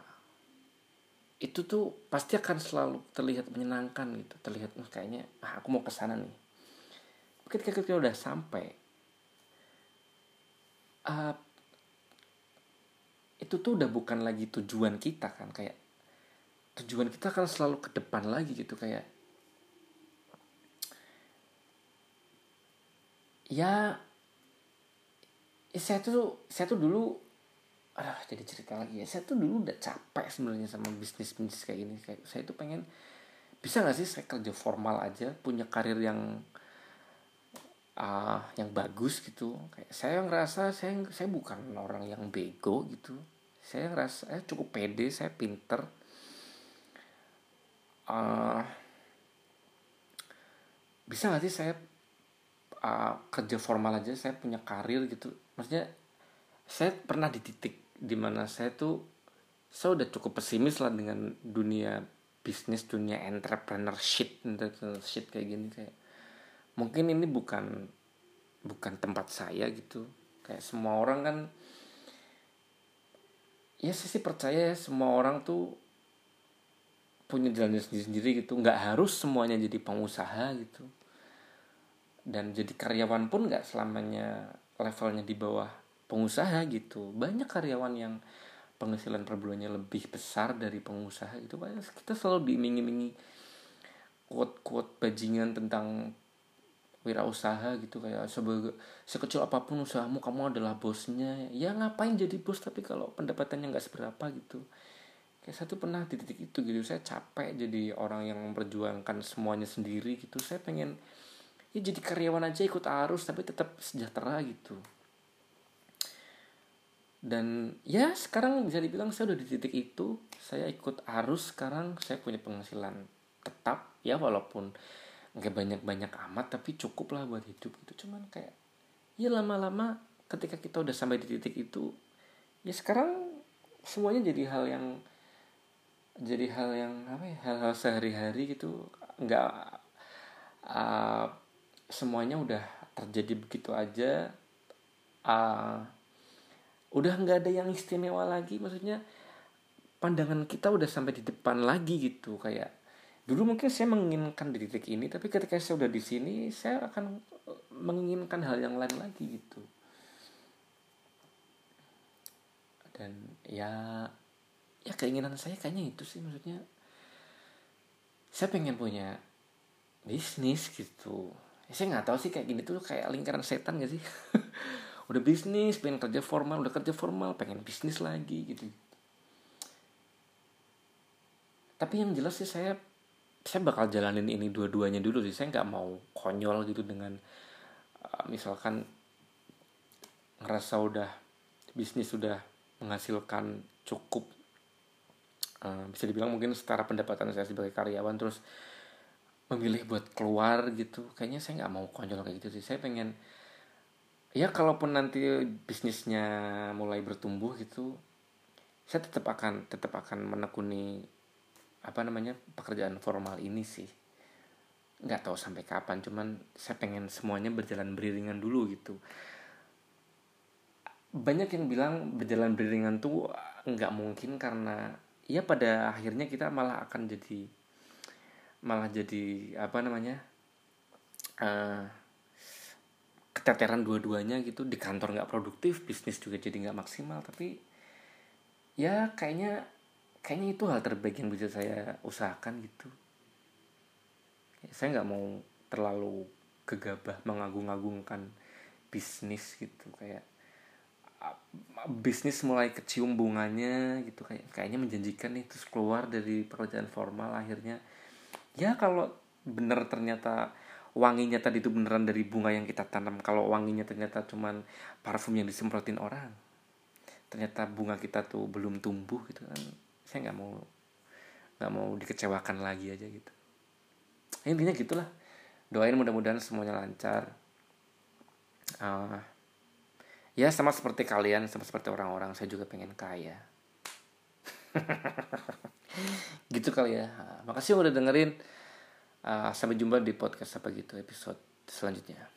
itu 1.37 1.69
tuh 1.69 2.09
pasti 2.09 2.33
akan 2.33 2.57
selalu 2.57 2.97
terlihat 3.13 3.53
menyenangkan 3.53 4.17
gitu. 4.17 4.33
Terlihat 4.41 4.73
kayaknya 4.89 5.29
ah, 5.45 5.61
aku 5.61 5.69
mau 5.69 5.85
ke 5.85 5.93
sana 5.93 6.17
nih. 6.17 6.33
Ketika 7.45 7.85
kita 7.85 8.01
udah 8.01 8.17
sampai 8.17 8.86
uh, 11.07 11.33
itu 13.37 13.55
tuh 13.63 13.79
udah 13.79 13.87
bukan 13.87 14.25
lagi 14.25 14.49
tujuan 14.51 14.99
kita 14.99 15.31
kan 15.31 15.49
kayak 15.53 15.77
tujuan 16.83 17.09
kita 17.09 17.33
kan 17.33 17.49
selalu 17.49 17.81
ke 17.81 17.89
depan 17.95 18.27
lagi 18.29 18.53
gitu 18.53 18.77
kayak 18.77 19.05
ya, 23.47 23.95
ya 25.71 25.79
saya 25.79 26.03
tuh 26.03 26.43
saya 26.51 26.67
tuh 26.67 26.79
dulu 26.79 27.03
aduh 27.97 28.13
jadi 28.29 28.45
cerita 28.45 28.77
lagi 28.77 29.01
ya 29.01 29.07
saya 29.09 29.25
tuh 29.25 29.33
dulu 29.39 29.65
udah 29.65 29.77
capek 29.81 30.29
sebenarnya 30.29 30.69
sama 30.69 30.91
bisnis 30.93 31.33
bisnis 31.33 31.65
kayak 31.65 31.79
gini. 31.81 31.95
Kayak 31.97 32.21
saya 32.29 32.45
tuh 32.45 32.53
pengen 32.53 32.85
bisa 33.57 33.81
gak 33.81 33.97
sih 33.97 34.05
saya 34.05 34.29
kerja 34.29 34.53
formal 34.53 35.01
aja 35.01 35.33
punya 35.33 35.65
karir 35.65 35.97
yang 35.97 36.45
uh, 37.97 38.39
yang 38.55 38.69
bagus 38.71 39.19
gitu. 39.25 39.57
Kayak 39.73 39.91
saya 39.91 40.17
ngerasa 40.23 40.71
saya 40.71 40.93
saya 41.09 41.27
bukan 41.27 41.73
orang 41.75 42.05
yang 42.05 42.29
bego 42.29 42.85
gitu. 42.93 43.17
Saya 43.59 43.91
ngerasa 43.91 44.31
saya 44.31 44.41
cukup 44.45 44.77
pede 44.77 45.09
saya 45.09 45.33
pinter. 45.33 45.83
Uh, 48.07 48.63
bisa 51.07 51.27
gak 51.27 51.43
sih 51.43 51.51
saya 51.51 51.73
uh, 52.79 53.13
kerja 53.27 53.59
formal 53.59 53.99
aja 53.99 54.15
saya 54.15 54.37
punya 54.37 54.61
karir 54.63 55.09
gitu. 55.11 55.33
Maksudnya 55.59 55.91
saya 56.67 56.91
pernah 56.95 57.27
di 57.27 57.39
titik 57.43 57.91
di 57.97 58.15
mana 58.15 58.45
saya 58.45 58.71
tuh 58.71 59.17
saya 59.67 59.99
udah 59.99 60.07
cukup 60.07 60.39
pesimis 60.39 60.79
lah 60.79 60.93
dengan 60.93 61.35
dunia 61.43 61.99
bisnis 62.39 62.87
dunia 62.87 63.19
entrepreneurship 63.27 64.47
entrepreneurship 64.47 65.27
kayak 65.27 65.47
gini 65.51 65.67
kayak 65.67 65.93
mungkin 66.77 67.09
ini 67.09 67.25
bukan 67.25 67.89
bukan 68.63 68.93
tempat 69.01 69.27
saya 69.33 69.67
gitu. 69.73 70.05
Kayak 70.45 70.63
semua 70.63 71.01
orang 71.01 71.19
kan 71.25 71.37
ya 73.81 73.93
saya 73.93 74.09
sih 74.09 74.23
percaya 74.23 74.73
ya 74.73 74.77
semua 74.77 75.13
orang 75.13 75.41
tuh 75.41 75.75
punya 77.27 77.51
jalannya 77.51 77.81
sendiri-sendiri 77.83 78.45
gitu. 78.45 78.55
Nggak 78.55 78.93
harus 78.93 79.11
semuanya 79.17 79.59
jadi 79.59 79.77
pengusaha 79.81 80.55
gitu. 80.55 80.85
Dan 82.23 82.55
jadi 82.55 82.71
karyawan 82.71 83.27
pun 83.27 83.49
nggak 83.49 83.65
selamanya 83.65 84.55
levelnya 84.77 85.25
di 85.25 85.35
bawah 85.35 85.67
pengusaha 86.07 86.63
gitu. 86.71 87.11
Banyak 87.11 87.49
karyawan 87.49 87.93
yang 87.97 88.15
penghasilan 88.77 89.25
per 89.25 89.41
bulannya 89.41 89.73
lebih 89.73 90.13
besar 90.13 90.53
dari 90.53 90.77
pengusaha 90.77 91.33
itu 91.41 91.57
kita 91.97 92.13
selalu 92.13 92.53
diiming-imingi 92.53 93.09
quote-quote 94.29 95.01
bajingan 95.01 95.57
tentang 95.57 96.13
wirausaha 97.07 97.79
gitu 97.79 98.03
kayak 98.03 98.27
sebagai 98.27 98.75
sekecil 99.07 99.39
apa 99.47 99.63
pun 99.63 99.79
usahamu 99.87 100.19
kamu 100.19 100.51
adalah 100.51 100.75
bosnya. 100.75 101.47
Ya 101.55 101.71
ngapain 101.71 102.19
jadi 102.19 102.35
bos 102.35 102.59
tapi 102.59 102.83
kalau 102.83 103.15
pendapatannya 103.15 103.71
nggak 103.71 103.85
seberapa 103.87 104.25
gitu. 104.35 104.59
Kayak 105.39 105.63
satu 105.63 105.79
pernah 105.79 106.03
di 106.03 106.19
titik 106.19 106.51
itu 106.51 106.59
gitu 106.59 106.83
saya 106.83 106.99
capek 106.99 107.55
jadi 107.55 107.95
orang 107.95 108.27
yang 108.27 108.43
memperjuangkan 108.51 109.23
semuanya 109.23 109.63
sendiri 109.63 110.19
gitu. 110.19 110.43
Saya 110.43 110.59
pengen 110.59 110.99
ya 111.71 111.79
jadi 111.79 112.03
karyawan 112.03 112.51
aja 112.51 112.67
ikut 112.67 112.83
arus 112.83 113.23
tapi 113.23 113.47
tetap 113.47 113.79
sejahtera 113.79 114.43
gitu. 114.43 114.75
Dan 117.23 117.73
ya 117.87 118.13
sekarang 118.13 118.67
bisa 118.67 118.77
dibilang 118.77 119.15
saya 119.15 119.33
udah 119.33 119.37
di 119.39 119.45
titik 119.47 119.73
itu 119.73 120.21
saya 120.37 120.69
ikut 120.69 121.01
arus 121.07 121.55
sekarang 121.55 121.97
saya 121.97 122.21
punya 122.21 122.37
penghasilan 122.37 122.93
tetap 123.41 123.97
ya 124.03 124.19
walaupun 124.19 124.75
nggak 125.37 125.53
banyak 125.53 125.81
banyak 125.85 126.11
amat 126.29 126.59
tapi 126.59 126.75
cukup 126.75 127.13
lah 127.13 127.23
buat 127.29 127.45
hidup 127.45 127.71
gitu. 127.85 128.05
Cuman 128.05 128.25
kayak 128.33 128.53
ya 129.17 129.29
lama-lama 129.29 129.97
ketika 130.27 130.57
kita 130.59 130.83
udah 130.83 130.93
sampai 130.93 131.21
di 131.21 131.37
titik 131.37 131.55
itu 131.55 131.93
ya 132.65 132.73
sekarang 132.75 133.39
semuanya 133.85 134.27
jadi 134.33 134.43
hal 134.51 134.63
yang 134.67 134.85
jadi 136.17 136.49
hal 136.51 136.69
yang 136.73 136.93
apa 137.07 137.23
ya 137.23 137.37
hal-hal 137.45 137.73
sehari-hari 137.77 138.57
gitu 138.57 138.89
nggak 139.21 139.53
uh, 140.67 141.25
semuanya 141.87 142.35
udah 142.35 142.63
terjadi 142.97 143.33
begitu 143.37 143.71
aja 143.71 144.33
uh, 145.23 145.79
udah 146.95 147.13
nggak 147.19 147.45
ada 147.45 147.51
yang 147.51 147.69
istimewa 147.69 148.23
lagi. 148.23 148.57
Maksudnya 148.57 149.03
pandangan 149.99 150.47
kita 150.47 150.71
udah 150.71 150.87
sampai 150.87 151.13
di 151.19 151.23
depan 151.25 151.65
lagi 151.65 151.99
gitu 151.99 152.39
kayak 152.39 152.71
dulu 153.27 153.53
mungkin 153.53 153.67
saya 153.67 153.91
menginginkan 153.91 154.55
di 154.55 154.63
titik 154.63 154.87
ini 154.87 155.11
tapi 155.11 155.27
ketika 155.27 155.59
saya 155.59 155.83
udah 155.83 155.91
di 155.91 155.99
sini 155.99 156.47
saya 156.47 156.87
akan 156.87 157.19
menginginkan 157.75 158.39
hal 158.47 158.57
yang 158.57 158.79
lain 158.79 158.95
lagi 158.95 159.37
gitu. 159.37 159.61
Dan 162.95 163.13
ya 163.45 164.07
ya 164.87 164.93
keinginan 164.95 165.35
saya 165.35 165.59
kayaknya 165.59 165.91
itu 165.91 166.07
sih 166.07 166.23
maksudnya 166.23 166.63
saya 168.31 168.47
pengen 168.47 168.79
punya 168.79 169.19
bisnis 170.07 170.71
gitu. 170.71 171.35
Ya, 171.67 171.73
saya 171.75 171.99
nggak 171.99 172.07
tahu 172.07 172.17
sih 172.17 172.31
kayak 172.31 172.47
gini 172.47 172.61
tuh 172.63 172.79
kayak 172.79 173.11
lingkaran 173.11 173.43
setan 173.43 173.83
gak 173.83 173.91
sih? 173.91 174.01
Udah 175.11 175.19
bisnis 175.19 175.83
pengen 175.83 175.99
kerja 175.99 176.19
formal 176.19 176.59
udah 176.59 176.71
kerja 176.71 176.91
formal 176.91 177.35
pengen 177.39 177.63
bisnis 177.63 178.03
lagi 178.03 178.43
gitu. 178.43 178.67
Tapi 181.79 181.95
yang 182.03 182.11
jelas 182.11 182.35
sih 182.35 182.49
saya 182.49 182.75
saya 183.47 183.63
bakal 183.63 183.87
jalanin 183.87 184.27
ini 184.27 184.51
dua-duanya 184.51 184.99
dulu 184.99 185.23
sih. 185.23 185.31
Saya 185.31 185.55
nggak 185.55 185.67
mau 185.71 185.95
konyol 186.11 186.67
gitu 186.67 186.83
dengan 186.83 187.15
uh, 188.03 188.23
misalkan 188.27 188.83
ngerasa 190.43 190.75
udah 190.83 191.09
bisnis 191.71 192.11
sudah 192.11 192.35
menghasilkan 192.83 193.63
cukup 193.87 194.27
uh, 195.63 195.87
bisa 195.89 196.03
dibilang 196.05 196.29
mungkin 196.29 196.51
setara 196.51 196.83
pendapatan 196.83 197.31
saya 197.31 197.47
sebagai 197.47 197.71
karyawan 197.71 198.19
terus 198.19 198.43
memilih 199.47 199.87
buat 199.87 200.11
keluar 200.11 200.75
gitu. 200.75 201.07
Kayaknya 201.15 201.39
saya 201.39 201.63
nggak 201.63 201.71
mau 201.71 201.87
konyol 201.87 202.27
kayak 202.27 202.43
gitu 202.43 202.59
sih. 202.59 202.63
Saya 202.67 202.83
pengen 202.83 203.15
ya 204.35 204.51
kalaupun 204.51 204.91
nanti 204.91 205.23
bisnisnya 205.63 206.27
mulai 206.75 206.99
bertumbuh 206.99 207.55
gitu 207.55 207.95
saya 208.87 209.03
tetap 209.03 209.27
akan 209.27 209.67
tetap 209.67 209.91
akan 209.99 210.31
menekuni 210.31 211.03
apa 211.87 212.03
namanya 212.03 212.35
pekerjaan 212.35 212.99
formal 212.99 213.39
ini 213.39 213.63
sih. 213.63 213.87
Nggak 214.99 215.31
tahu 215.31 215.39
sampai 215.39 215.63
kapan 215.63 216.03
cuman 216.03 216.35
saya 216.51 216.75
pengen 216.75 217.07
semuanya 217.07 217.47
berjalan 217.47 217.95
beriringan 217.95 218.43
dulu 218.43 218.67
gitu. 218.67 218.99
Banyak 221.15 221.47
yang 221.55 221.65
bilang 221.71 222.19
berjalan 222.19 222.59
beriringan 222.59 222.99
tuh 222.99 223.31
nggak 223.63 223.95
mungkin 223.95 224.35
karena 224.35 224.91
ya 225.31 225.47
pada 225.47 225.95
akhirnya 225.95 226.27
kita 226.27 226.51
malah 226.51 226.83
akan 226.83 227.07
jadi 227.07 227.47
malah 228.67 228.91
jadi 228.91 229.55
apa 229.55 229.79
namanya 229.79 230.19
uh, 231.39 231.87
keteteran 233.31 233.87
dua-duanya 233.87 234.43
gitu. 234.43 234.67
Di 234.67 234.75
kantor 234.75 235.15
nggak 235.15 235.31
produktif 235.31 235.87
bisnis 235.87 236.19
juga 236.19 236.35
jadi 236.35 236.67
nggak 236.67 236.77
maksimal. 236.83 237.23
Tapi 237.23 237.55
ya 238.75 239.15
kayaknya 239.15 239.76
kayaknya 240.21 240.49
itu 240.53 240.63
hal 240.69 240.79
terbaik 240.83 241.17
yang 241.19 241.29
bisa 241.31 241.47
saya 241.47 241.97
usahakan 242.03 242.63
gitu. 242.63 242.87
Ya, 244.65 244.71
saya 244.73 244.97
nggak 244.97 245.07
mau 245.07 245.41
terlalu 245.67 246.27
gegabah 246.67 247.23
mengagung-agungkan 247.23 248.27
bisnis 248.87 249.55
gitu 249.59 249.87
kayak 249.99 250.23
bisnis 251.89 252.45
mulai 252.45 252.71
kecium 252.71 253.17
bunganya 253.17 254.05
gitu 254.05 254.21
kayak 254.27 254.47
kayaknya 254.53 254.77
menjanjikan 254.77 255.33
nih 255.33 255.47
terus 255.49 255.65
keluar 255.65 256.05
dari 256.05 256.43
pekerjaan 256.45 256.87
formal 256.87 257.33
akhirnya. 257.33 257.81
Ya 258.57 258.75
kalau 258.75 259.13
bener 259.47 259.87
ternyata 259.87 260.51
wanginya 260.97 261.37
tadi 261.37 261.61
itu 261.61 261.69
beneran 261.69 262.09
dari 262.09 262.25
bunga 262.25 262.49
yang 262.49 262.65
kita 262.65 262.89
tanam 262.89 263.21
kalau 263.21 263.47
wanginya 263.53 263.85
ternyata 263.85 264.25
cuman 264.25 264.65
parfum 265.05 265.37
yang 265.37 265.45
disemprotin 265.45 266.01
orang 266.01 266.33
ternyata 267.29 267.69
bunga 267.69 268.01
kita 268.01 268.25
tuh 268.25 268.49
belum 268.49 268.81
tumbuh 268.81 269.21
gitu 269.29 269.45
kan 269.45 269.61
saya 270.07 270.31
nggak 270.31 270.37
mau 270.39 270.55
nggak 271.59 271.71
mau 271.73 271.87
dikecewakan 271.99 272.63
lagi 272.63 272.95
aja 272.95 273.03
gitu. 273.03 273.31
Intinya 274.47 274.71
gitulah. 274.71 275.07
Doain 275.67 275.99
mudah-mudahan 275.99 276.39
semuanya 276.39 276.79
lancar. 276.79 277.27
Uh, 278.79 279.19
ya 280.39 280.47
sama 280.47 280.71
seperti 280.71 281.03
kalian 281.03 281.51
sama 281.51 281.67
seperti 281.67 281.91
orang-orang 281.91 282.31
saya 282.31 282.47
juga 282.47 282.63
pengen 282.63 282.95
kaya. 282.95 283.35
Gitu 286.53 286.69
kali 286.71 286.95
ya. 286.95 287.11
Makasih 287.43 287.75
udah 287.75 287.91
dengerin. 287.91 288.37
Uh, 289.27 289.51
sampai 289.51 289.75
jumpa 289.75 289.99
di 289.99 290.15
podcast 290.15 290.61
apa 290.61 290.71
gitu 290.71 290.95
episode 290.95 291.67
selanjutnya. 291.67 292.36